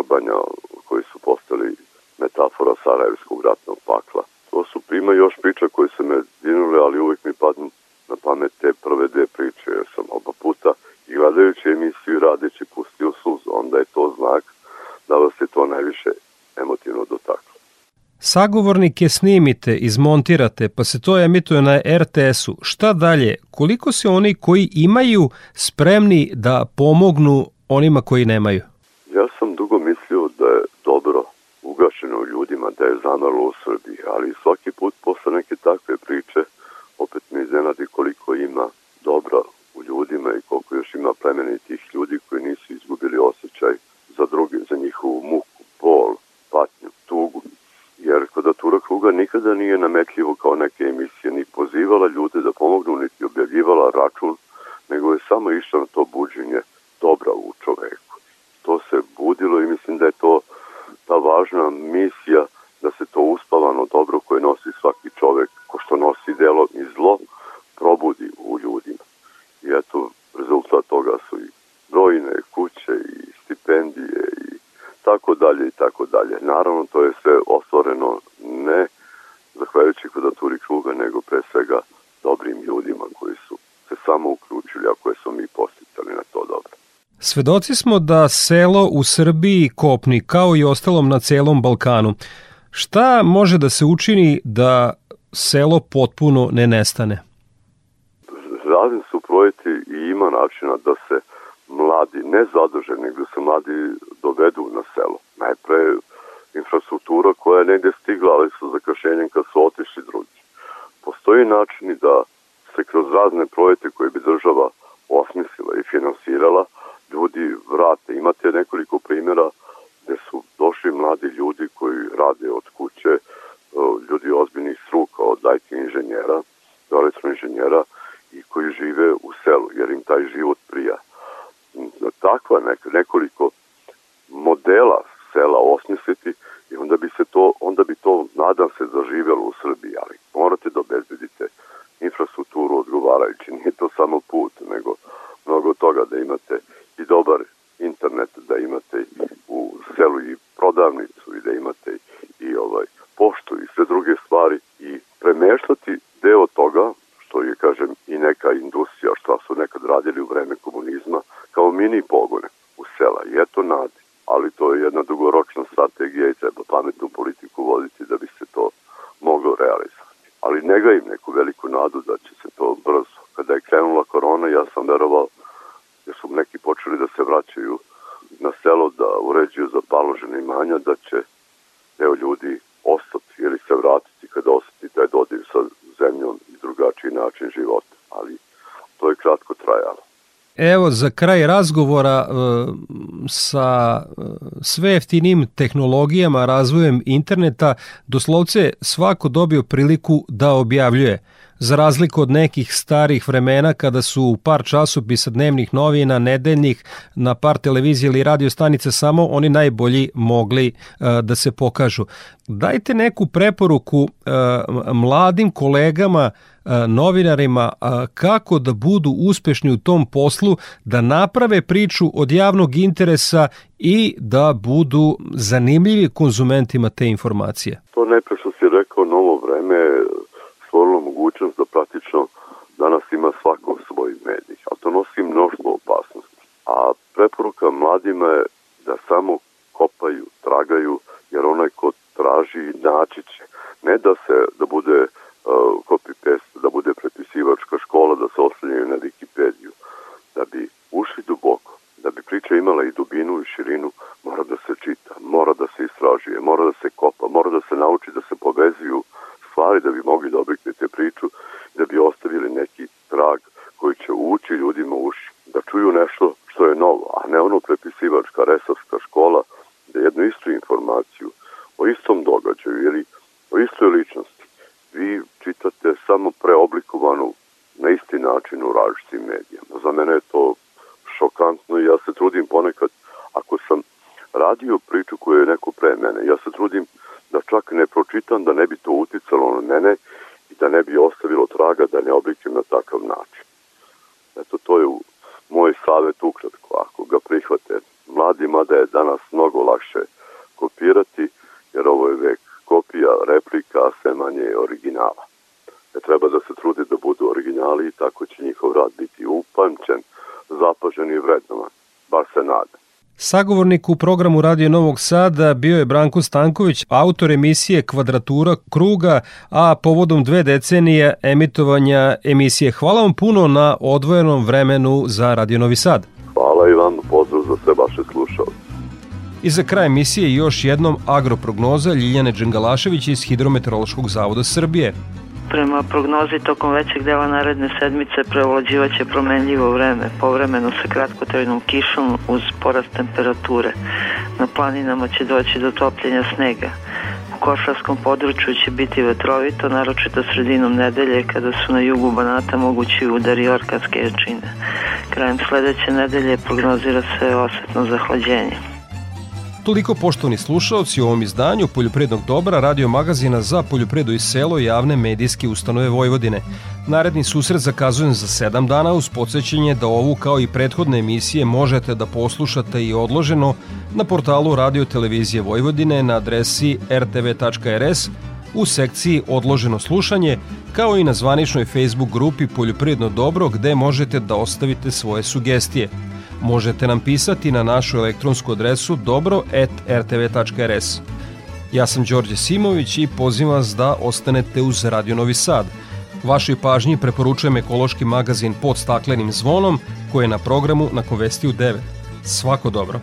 Srbanja 0.08 0.40
koji 0.84 1.02
su 1.12 1.18
postali 1.18 1.76
metafora 2.18 2.74
Sarajevskog 2.84 3.44
ratnog 3.44 3.78
pakla. 3.86 4.22
To 4.50 4.64
su 4.64 4.80
prima 4.80 5.12
još 5.12 5.34
priča 5.42 5.68
koje 5.72 5.88
se 5.96 6.02
me 6.02 6.16
dinule, 6.42 6.78
ali 6.78 7.00
uvijek 7.00 7.24
mi 7.24 7.32
padnu 7.32 7.70
na 8.08 8.16
pamet 8.22 8.52
te 8.60 8.72
prve 8.72 9.08
dve 9.08 9.26
priče, 9.26 9.70
jer 9.70 9.86
sam 9.94 10.04
oba 10.10 10.32
puta 10.38 10.72
i 11.08 11.14
gledajući 11.14 11.68
emisiju 11.68 12.16
i 12.16 12.18
radeći 12.18 12.64
pustio 12.74 13.12
suzu, 13.22 13.50
onda 13.52 13.78
je 13.78 13.84
to 13.84 14.14
znak 14.18 14.44
da 15.08 15.14
vas 15.14 15.32
je 15.40 15.46
to 15.46 15.66
najviše 15.66 16.10
emotivno 16.56 17.04
dotaklo. 17.10 17.54
Sagovornike 18.32 19.08
snimite, 19.08 19.76
izmontirate, 19.76 20.68
pa 20.68 20.84
se 20.84 21.00
to 21.00 21.18
emituje 21.18 21.62
na 21.62 21.80
RTS-u. 22.00 22.56
Šta 22.62 22.92
dalje? 22.92 23.34
Koliko 23.50 23.92
se 23.92 24.08
oni 24.08 24.34
koji 24.34 24.68
imaju 24.72 25.30
spremni 25.54 26.30
da 26.34 26.64
pomognu 26.76 27.46
onima 27.68 28.00
koji 28.00 28.24
nemaju? 28.24 28.60
Ja 29.14 29.26
sam 29.38 29.54
dugo 29.54 29.78
mislio 29.78 30.28
da 30.38 30.44
je 30.44 30.62
dobro 30.84 31.22
ugašeno 31.62 32.24
ljudima, 32.32 32.70
da 32.78 32.84
je 32.84 33.00
zamrlo 33.02 33.42
u 33.42 33.52
Srbiji, 33.64 33.98
ali 34.14 34.34
svaki 34.42 34.70
put 34.72 34.94
posle 35.04 35.32
neke 35.32 35.56
takve 35.56 35.96
priče 35.96 36.40
opet 36.98 37.22
me 37.30 37.42
iznenadi 37.42 37.86
koliko 37.86 38.34
ima 38.34 38.66
dobra 39.04 39.40
u 39.74 39.82
ljudima 39.82 40.30
i 40.30 40.42
koliko 40.48 40.74
još 40.74 40.94
ima 40.94 41.12
plemenitih 41.22 41.80
ljudi 41.94 42.18
koji 42.28 42.42
nisu 42.42 42.72
izgubili 42.72 43.16
osjećaj 43.30 43.74
za 44.16 44.26
druge, 44.30 44.56
za 44.70 44.76
njihovu 44.76 45.22
muku, 45.22 45.62
bol, 45.80 46.14
patnju, 46.50 46.90
tugu. 47.06 47.42
Jer 47.98 48.26
kruga 49.08 49.20
nikada 49.22 49.54
nije 49.54 49.78
nametljivo 49.78 50.34
kao 50.34 50.54
neke 50.54 50.84
emisije, 50.84 51.30
ni 51.32 51.44
pozivala 51.44 52.08
ljude 52.08 52.40
da 52.40 52.52
pomognu, 52.52 52.98
niti 52.98 53.24
objavljivala 53.24 53.90
račun, 53.94 54.36
nego 54.88 55.12
je 55.12 55.18
samo 55.28 55.50
išla 55.50 55.80
na 55.80 55.86
to 55.86 56.04
buđenje 56.04 56.60
dobra 57.00 57.32
u 57.32 57.52
čoveku. 57.64 58.16
To 58.62 58.78
se 58.90 58.96
budilo 59.16 59.60
i 59.60 59.66
mislim 59.66 59.98
da 59.98 60.06
je 60.06 60.12
to 60.12 60.40
ta 61.06 61.14
važna 61.14 61.70
misija 61.70 62.46
da 62.82 62.90
se 62.90 63.04
to 63.06 63.20
uspavano 63.20 63.86
dobro 63.92 64.20
koje 64.20 64.40
nosi 64.40 64.70
svaki 64.80 65.10
čovek, 65.18 65.50
ko 65.66 65.78
što 65.78 65.96
nosi 65.96 66.34
delo 66.38 66.66
i 66.74 66.84
zlo, 66.94 67.18
probudi 67.76 68.30
u 68.38 68.58
ljudima. 68.58 69.04
I 69.62 69.68
eto, 69.78 70.10
rezultat 70.38 70.86
toga 70.86 71.16
su 71.28 71.36
i 71.38 71.48
brojne 71.88 72.32
kuće 72.50 72.92
i 72.92 73.32
stipendije 73.44 74.24
i 74.52 74.58
tako 75.04 75.34
dalje 75.34 75.68
i 75.68 75.70
tako 75.70 76.06
dalje. 76.06 76.36
Naravno, 76.40 76.86
to 76.92 77.02
je 77.02 77.12
sve 77.22 77.38
ostvoreno 77.46 78.20
ne 78.44 78.86
zahvaljujući 79.58 80.08
kvadaturi 80.08 80.58
kruga, 80.58 80.92
nego 80.92 81.20
pre 81.20 81.40
svega 81.50 81.80
dobrim 82.22 82.62
ljudima 82.62 83.04
koji 83.18 83.34
su 83.48 83.58
se 83.88 83.94
samo 84.04 84.30
uključili, 84.30 84.86
a 84.86 85.02
koje 85.02 85.14
smo 85.22 85.32
mi 85.32 85.46
posticali 85.46 86.12
na 86.14 86.22
to 86.32 86.44
dobro. 86.48 86.72
Svedoci 87.38 87.74
smo 87.74 87.98
da 87.98 88.28
selo 88.28 88.88
u 88.92 89.04
Srbiji 89.04 89.70
kopni, 89.76 90.20
kao 90.26 90.56
i 90.56 90.64
ostalom 90.64 91.08
na 91.08 91.18
celom 91.20 91.62
Balkanu. 91.62 92.14
Šta 92.70 93.22
može 93.22 93.58
da 93.58 93.70
se 93.70 93.84
učini 93.84 94.40
da 94.44 94.92
selo 95.32 95.80
potpuno 95.92 96.48
ne 96.52 96.66
nestane? 96.66 97.16
Razni 98.74 99.02
su 99.10 99.20
projekti 99.20 99.68
i 99.68 99.98
ima 100.14 100.30
načina 100.30 100.74
da 100.84 100.94
se 101.08 101.20
mladi, 101.68 102.18
ne 102.34 102.42
zadrženi, 102.54 103.02
nego 103.02 103.18
da 103.20 103.26
se 103.34 103.40
mladi 103.40 103.76
dovedu 104.22 104.70
na 104.76 104.82
selo. 104.94 105.18
Najpre 105.36 105.78
infrastruktura 106.54 107.30
koja 107.38 107.58
je 107.58 107.70
negde 107.72 107.90
stigla, 108.02 108.32
ali 108.32 108.50
sa 108.58 108.66
zakašenjem 108.72 109.28
kad 109.28 109.44
su 109.52 109.66
otišli 109.66 110.02
drugi. 110.10 110.38
Postoji 111.04 111.44
načini 111.44 111.94
da 111.94 112.22
se 112.74 112.84
kroz 112.84 113.06
razne 113.12 113.46
projekte 113.46 113.90
koje 113.90 114.10
bi 114.10 114.20
država 114.30 114.68
osmislila 115.08 115.72
i 115.80 115.88
finansirala, 115.90 116.64
ljudi 117.12 117.54
vrate. 117.70 118.14
Imate 118.14 118.52
nekoliko 118.52 118.98
primjera 118.98 119.50
gde 120.04 120.16
su 120.30 120.42
došli 120.58 120.90
mladi 120.90 121.26
ljudi 121.26 121.68
koji 121.74 121.98
rade 122.18 122.50
od 122.50 122.68
kuće, 122.76 123.18
ljudi 124.10 124.30
ozbiljnih 124.30 124.78
struka, 124.86 125.22
od 125.22 125.38
IT 125.56 125.72
inženjera 125.72 126.42
do 126.90 126.96
elektroinženjera 126.96 127.82
i 128.32 128.42
koji 128.42 128.72
žive 128.72 129.12
u 129.12 129.32
selu, 129.44 129.68
jer 129.74 129.90
im 129.90 130.02
taj 130.02 130.22
život 130.34 130.58
prija. 130.66 130.96
Takva 132.20 132.60
nekoliko 132.92 133.50
modela 134.28 135.02
sela 135.32 135.58
osmisliti 135.58 136.32
i 136.70 136.76
onda 136.76 136.96
bi 136.96 137.08
se 137.16 137.24
to, 137.24 137.52
onda 137.60 137.84
bi 137.84 137.94
to, 137.94 138.26
nadam 138.34 138.68
se, 138.78 138.84
zaživelo 138.92 139.40
u 139.40 139.52
Srbiji, 139.62 139.94
ali 140.02 140.16
morate 140.34 140.70
da 140.70 140.80
obezbedite 140.80 141.44
infrastrukturu 142.00 142.78
odgovarajući. 142.78 143.50
Nije 143.50 143.70
to 143.70 143.88
samo 143.96 144.20
put, 144.20 144.52
nego 144.70 144.94
mnogo 145.46 145.74
toga 145.74 146.04
da 146.10 146.18
imate 146.18 146.58
i 146.98 147.04
dobar 147.04 147.40
internet, 147.78 148.30
da 148.48 148.56
imate 148.56 149.04
u 149.48 149.74
selu 149.96 150.20
i 150.20 150.36
prodavnicu 150.56 151.36
i 151.36 151.40
da 151.40 151.52
imate 151.52 151.96
i 152.40 152.56
ovaj 152.56 152.86
poštu 153.16 153.54
i 153.56 153.66
sve 153.74 153.84
druge 153.84 154.14
stvari 154.26 154.58
i 154.78 154.98
premeštati 155.20 155.98
deo 156.22 156.46
toga 156.46 156.92
što 157.18 157.42
je, 157.42 157.54
kažem, 157.54 157.94
i 158.06 158.18
neka 158.18 158.52
industrija 158.52 159.12
što 159.16 159.38
su 159.46 159.54
nekad 159.54 159.84
radili 159.84 160.20
u 160.20 160.26
vreme 160.26 160.54
komunizma 160.54 161.20
kao 161.50 161.72
mini 161.72 162.02
pogone 162.02 162.48
u 162.76 162.84
sela. 162.98 163.22
I 163.26 163.42
eto 163.42 163.62
nade. 163.62 164.00
Ali 164.26 164.50
to 164.50 164.74
je 164.74 164.82
jedna 164.82 165.02
dugoročna 165.02 165.64
strategija 165.72 166.28
i 166.28 166.34
treba 166.34 166.62
pametnu 166.68 167.08
politiku 167.08 167.64
voditi 167.64 168.04
da 168.04 168.16
bi 168.16 168.26
se 168.38 168.44
to 168.54 168.70
moglo 169.20 169.56
realizovati. 169.58 170.28
Ali 170.40 170.62
ne 170.62 170.80
ga 170.80 170.92
im 170.92 171.04
neku 171.10 171.32
veliku 171.32 171.68
nadu 171.68 172.02
da 172.06 172.16
će 172.18 172.34
se 172.42 172.48
to 172.56 172.76
brzo. 172.84 173.18
Kada 173.36 173.54
je 173.54 173.60
krenula 173.60 174.04
korona, 174.04 174.48
ja 174.48 174.64
sam 174.74 174.88
verovao 174.88 175.26
jer 176.08 176.16
su 176.20 176.28
neki 176.30 176.58
počeli 176.58 176.98
da 176.98 177.06
se 177.16 177.22
vraćaju 177.22 177.78
na 178.40 178.50
selo 178.62 178.90
da 178.98 179.08
uređuju 179.20 179.68
za 179.72 179.80
paložene 179.88 180.38
imanja, 180.38 180.78
da 180.78 180.94
će 180.96 181.16
deo 181.98 182.14
ljudi 182.14 182.60
ostati 182.84 183.34
ili 183.38 183.58
se 183.58 183.74
vratiti 183.74 184.28
kada 184.34 184.50
osjeti 184.50 184.94
taj 184.94 185.06
dodir 185.12 185.40
sa 185.52 185.58
zemljom 185.98 186.40
i 186.48 186.52
drugačiji 186.62 187.10
način 187.10 187.50
života. 187.56 187.94
Ali 188.10 188.36
to 188.96 189.10
je 189.10 189.16
kratko 189.22 189.54
trajalo. 189.54 190.02
Evo 190.88 190.94
za 190.94 191.10
kraj 191.10 191.46
razgovora 191.46 192.26
e, 192.28 192.32
sa 193.28 194.02
e, 194.06 194.22
sve 194.60 194.90
jeftinim 194.90 195.46
tehnologijama, 195.54 196.46
razvojem 196.46 197.02
interneta, 197.06 197.74
doslovce 198.06 198.72
svako 198.80 199.28
dobio 199.28 199.62
priliku 199.62 200.24
da 200.28 200.52
objavljuje 200.52 201.18
za 201.58 201.76
razliku 201.76 202.22
od 202.22 202.30
nekih 202.30 202.74
starih 202.74 203.28
vremena 203.28 203.74
kada 203.74 204.02
su 204.02 204.38
par 204.42 204.64
časopisa 204.64 205.30
dnevnih 205.30 205.74
novina, 205.74 206.18
nedeljnih, 206.18 206.84
na 207.14 207.34
par 207.34 207.58
televizije 207.58 208.08
ili 208.08 208.22
radio 208.22 208.50
stanice 208.50 208.92
samo 208.92 209.26
oni 209.26 209.48
najbolji 209.48 210.10
mogli 210.14 210.72
uh, 211.00 211.06
da 211.22 211.34
se 211.34 211.52
pokažu. 211.52 212.06
Dajte 212.46 212.94
neku 212.94 213.26
preporuku 213.26 214.08
mladim 214.92 215.50
kolegama 215.50 216.30
novinarima 216.88 217.72
kako 218.14 218.58
da 218.58 218.72
budu 218.72 219.10
uspešni 219.10 219.72
u 219.72 219.76
tom 219.76 220.06
poslu, 220.06 220.56
da 220.84 221.00
naprave 221.00 221.62
priču 221.62 222.04
od 222.14 222.32
javnog 222.32 222.76
interesa 222.76 223.48
i 223.78 224.14
da 224.18 224.52
budu 224.62 225.16
zanimljivi 225.34 226.08
konzumentima 226.14 226.90
te 226.90 227.06
informacije. 227.06 227.80
To 227.94 228.04
najpre 228.04 228.36
što 228.40 228.50
si 228.50 228.68
rekao, 228.68 229.04
novo 229.04 229.40
vreme 229.46 229.78
stvorilo 230.66 231.00
mogućnost 231.00 231.58
da 231.58 231.64
praktično 231.64 232.26
danas 232.78 233.02
ima 233.12 233.30
svako 233.42 233.78
svoj 233.86 234.12
medij, 234.24 234.56
a 234.70 234.74
to 234.80 234.90
nosi 234.90 235.22
mnoštvo 235.22 235.78
opasnosti. 235.78 236.42
A 236.66 236.92
preporuka 237.14 237.70
mladima 237.70 238.26
je 238.26 238.42
da 238.86 238.94
samo 239.08 239.38
kopaju, 239.72 240.26
tragaju, 240.44 241.00
jer 241.30 241.46
onaj 241.46 241.68
ko 241.68 241.92
traži 242.16 242.66
naći 242.82 243.22
će. 243.22 243.42
Ne 243.82 243.98
da 243.98 244.14
se, 244.26 244.36
da 244.58 244.66
bude 244.66 244.98
uh, 245.02 245.84
da 246.68 246.72
bude 246.72 246.94
prepisivačka 246.94 247.78
škola, 247.78 248.14
da 248.14 248.28
se 248.28 248.40
oslanjaju 248.40 248.86
na 248.86 248.96
Wikipediju. 248.96 249.72
Da 250.34 250.44
bi 250.52 250.68
ušli 250.90 251.22
duboko, 251.26 251.72
da 251.96 252.10
bi 252.10 252.22
priča 252.22 252.56
imala 252.56 252.84
i 252.84 252.92
dubinu 252.92 253.40
i 253.40 253.44
širinu, 253.44 253.92
mora 254.24 254.44
da 254.44 254.56
se 254.66 254.74
čita, 254.80 255.14
mora 255.20 255.52
da 255.54 255.66
se 255.76 255.84
istražuje, 255.84 256.40
mora 256.40 256.64
da 256.64 256.72
se 256.82 256.90
kopa, 256.90 257.26
mora 257.28 257.50
da 257.50 257.60
se 257.68 257.74
nauči 257.74 258.10
da 258.10 258.20
se 258.28 258.34
povezuju 258.40 259.02
stvari 259.50 259.80
da 259.80 259.90
bi 259.90 260.02
mogli 260.04 260.30
da 260.30 260.38
objeknete 260.38 260.88
priču, 260.88 261.26
da 261.74 261.84
bi 261.86 261.98
ostavili 261.98 262.50
neki 262.50 262.86
trag 263.08 263.38
koji 263.76 263.94
će 263.94 264.12
ući 264.12 264.52
ljudima 264.52 264.94
u 264.94 265.06
uši, 265.06 265.30
da 265.46 265.60
čuju 265.70 265.92
nešto 265.92 266.34
što 266.46 266.66
je 266.66 266.74
novo, 266.74 267.06
a 267.16 267.28
ne 267.28 267.40
ono 267.40 267.60
prepisivačka 267.60 268.44
resavska 268.44 268.96
škola, 269.06 269.42
da 269.92 270.00
jednu 270.00 270.24
istu 270.24 270.50
informaciju 270.50 271.30
o 271.78 271.86
istom 271.86 272.24
događaju 272.24 272.82
ili 272.82 273.04
o 273.50 273.58
istoj 273.58 273.88
ličnosti 273.88 274.38
vi 274.92 275.20
čitate 275.40 275.94
samo 276.06 276.30
preoblikovanu 276.30 277.34
na 277.78 277.90
isti 277.90 278.18
način 278.18 278.62
u 278.62 278.72
različitim 278.72 279.20
medijama. 279.20 279.74
Za 279.82 279.92
mene 279.92 280.12
je 280.12 280.20
to 280.32 280.54
šokantno 281.18 281.78
i 281.78 281.84
ja 281.84 281.96
se 282.04 282.12
trudim 282.12 282.46
ponekad, 282.46 282.90
ako 283.32 283.58
sam 283.68 283.82
radio 284.32 284.78
priču 284.78 285.16
koju 285.16 285.40
je 285.40 285.46
neko 285.46 285.72
pre 285.72 285.96
mene, 285.96 286.26
ja 286.26 286.36
se 286.44 286.50
trudim 286.50 286.86
da 287.30 287.40
čak 287.40 287.72
ne 287.72 287.86
pročitam, 287.86 288.44
da 288.44 288.52
ne 288.52 288.66
bi 288.66 288.76
to 288.76 288.90
uticalo 288.90 289.60
na 289.60 289.74
mene 289.74 289.96
i 290.50 290.54
da 290.60 290.68
ne 290.68 290.82
bi 290.82 290.96
ostavilo 290.96 291.46
traga 291.46 291.86
da 291.92 292.00
ne 292.00 292.12
oblikujem 292.12 292.54
na 292.54 292.62
takav 292.62 293.00
način. 293.02 293.44
Eto, 294.36 294.58
to 294.62 294.80
je 294.80 294.86
moj 295.48 295.72
savet 295.84 296.22
ukratko. 296.22 296.84
Ako 296.86 297.04
ga 297.04 297.18
prihvate, 297.28 297.74
mladima 298.06 298.64
da 298.64 298.76
je 298.76 298.86
danas 298.86 299.20
mnogo 299.32 299.62
lakše 299.62 300.00
kopirati, 300.56 301.28
jer 301.72 301.88
ovo 301.88 302.08
je 302.08 302.14
vek 302.14 302.40
kopija, 302.68 303.12
replika, 303.28 303.78
a 303.78 303.90
sve 304.02 304.14
manje 304.14 304.44
je 304.50 304.58
originala. 304.58 305.24
Ne 305.94 306.00
treba 306.00 306.28
da 306.28 306.40
se 306.40 306.54
trudi 306.60 306.84
da 306.90 306.96
budu 306.96 307.30
originali 307.30 307.86
i 307.86 307.96
tako 308.02 308.26
će 308.26 308.44
njihov 308.44 308.72
rad 308.72 308.92
biti 308.98 309.26
upamćen, 309.26 310.00
zapažen 310.48 311.10
i 311.10 311.18
vrednovan. 311.18 311.70
Bar 312.08 312.24
se 312.34 312.42
nada. 312.42 312.76
Sagovornik 313.30 313.88
u 313.88 313.96
programu 313.96 314.40
Radio 314.40 314.68
Novog 314.68 315.00
Sada 315.00 315.54
bio 315.54 315.78
je 315.78 315.84
Branko 315.84 316.22
Stanković, 316.22 316.84
autor 316.88 317.30
emisije 317.30 317.82
Kvadratura 317.82 318.56
kruga, 318.70 319.20
a 319.50 319.74
povodom 319.74 320.24
dve 320.24 320.42
decenije 320.42 321.14
emitovanja 321.22 322.16
emisije. 322.24 322.70
Hvala 322.70 323.02
vam 323.02 323.14
puno 323.14 323.48
na 323.48 323.76
odvojenom 323.80 324.44
vremenu 324.44 325.04
za 325.06 325.34
Radio 325.34 325.58
Novi 325.58 325.76
Sad. 325.76 326.06
Hvala 326.34 326.68
i 326.68 326.72
vam, 326.72 326.96
pozdrav 327.10 327.42
za 327.48 327.56
sve 327.64 327.74
vaše 327.78 328.02
slušalce. 328.12 328.52
I 329.42 329.50
za 329.50 329.62
kraj 329.62 329.86
emisije 329.86 330.34
još 330.34 330.64
jednom 330.64 330.96
agroprognoza 331.06 331.92
Ljiljane 331.92 332.32
Đengalašević 332.32 333.08
iz 333.08 333.22
Hidrometeorološkog 333.22 334.08
zavoda 334.08 334.44
Srbije. 334.44 334.94
Prema 335.50 335.82
prognozi 335.82 336.38
tokom 336.44 336.72
većeg 336.72 337.02
dela 337.02 337.28
naredne 337.28 337.68
sedmice 337.80 338.30
prevlađivaće 338.30 339.04
promenljivo 339.04 339.70
vreme, 339.70 340.10
povremeno 340.20 340.70
sa 340.70 340.88
kratkotrajnom 340.88 341.60
kišom 341.60 342.18
uz 342.28 342.42
porast 342.60 342.88
temperature. 342.96 343.72
Na 344.38 344.46
planinama 344.54 345.08
će 345.08 345.24
doći 345.24 345.58
do 345.58 345.70
topljenja 345.70 346.22
snega. 346.34 346.70
U 347.36 347.40
košarskom 347.40 347.96
području 348.04 348.54
će 348.64 348.70
biti 348.70 349.02
vetrovito, 349.02 349.68
naročito 349.68 350.22
sredinom 350.22 350.74
nedelje 350.74 351.22
kada 351.22 351.52
su 351.52 351.72
na 351.72 351.80
jugu 351.80 352.10
Banata 352.10 352.56
mogući 352.56 353.06
udari 353.06 353.48
orkanske 353.48 353.98
jačine. 353.98 354.54
Krajem 355.10 355.38
sledeće 355.48 355.92
nedelje 355.92 356.36
prognozira 356.36 357.02
se 357.18 357.36
osetno 357.36 357.84
zahlađenje. 357.84 358.77
Toliko 359.68 359.94
poštovani 359.94 360.36
slušalci 360.36 361.00
u 361.00 361.06
ovom 361.06 361.22
izdanju 361.22 361.66
Poljoprednog 361.68 362.20
dobra 362.26 362.60
radio 362.60 362.88
magazina 362.88 363.42
za 363.42 363.62
poljopredu 363.62 364.12
i 364.12 364.18
selo 364.18 364.58
javne 364.58 364.96
medijske 364.96 365.48
ustanove 365.48 365.88
Vojvodine. 365.88 366.40
Naredni 366.86 367.24
susret 367.24 367.60
zakazujem 367.60 368.14
za 368.14 368.26
7 368.26 368.68
dana 368.68 368.92
uz 368.92 369.08
podsjećanje 369.08 369.74
da 369.74 369.86
ovu 369.86 370.14
kao 370.14 370.40
i 370.40 370.46
prethodne 370.46 370.98
emisije 370.98 371.44
možete 371.44 371.94
da 371.94 372.06
poslušate 372.06 372.84
i 372.84 372.94
odloženo 372.94 373.54
na 373.94 374.04
portalu 374.04 374.54
Radio 374.54 374.84
Televizije 374.84 375.42
Vojvodine 375.42 376.02
na 376.02 376.16
adresi 376.16 376.78
rtv.rs 376.90 378.08
u 378.54 378.66
sekciji 378.66 379.22
Odloženo 379.28 379.78
slušanje, 379.78 380.38
kao 380.72 380.96
i 380.96 381.04
na 381.04 381.14
zvaničnoj 381.14 381.64
Facebook 381.64 382.12
grupi 382.12 382.46
Poljopredno 382.46 383.08
dobro 383.08 383.48
gde 383.48 383.74
možete 383.74 384.20
da 384.20 384.34
ostavite 384.34 384.90
svoje 384.90 385.22
sugestije. 385.22 385.88
Možete 386.40 386.86
nam 386.86 387.00
pisati 387.00 387.52
na 387.52 387.62
našu 387.62 387.98
elektronsku 387.98 388.52
adresu 388.52 388.96
dobro.rtv.rs. 388.96 391.00
Ja 391.72 391.86
sam 391.86 392.04
Đorđe 392.04 392.36
Simović 392.36 392.98
i 392.98 393.08
pozivam 393.16 393.54
vas 393.54 393.76
da 393.76 393.94
ostanete 394.00 394.62
uz 394.62 394.84
Radio 394.84 395.14
Novi 395.14 395.34
Sad. 395.34 395.66
Vašoj 396.24 396.56
pažnji 396.56 396.96
preporučujem 396.96 397.56
ekološki 397.56 398.04
magazin 398.04 398.54
pod 398.62 398.78
staklenim 398.78 399.32
zvonom 399.32 399.80
koji 400.12 400.24
je 400.24 400.28
na 400.28 400.38
programu 400.38 400.88
na 400.92 401.02
Konvestiju 401.02 401.52
9. 401.52 401.76
Svako 402.24 402.70
dobro! 402.70 403.00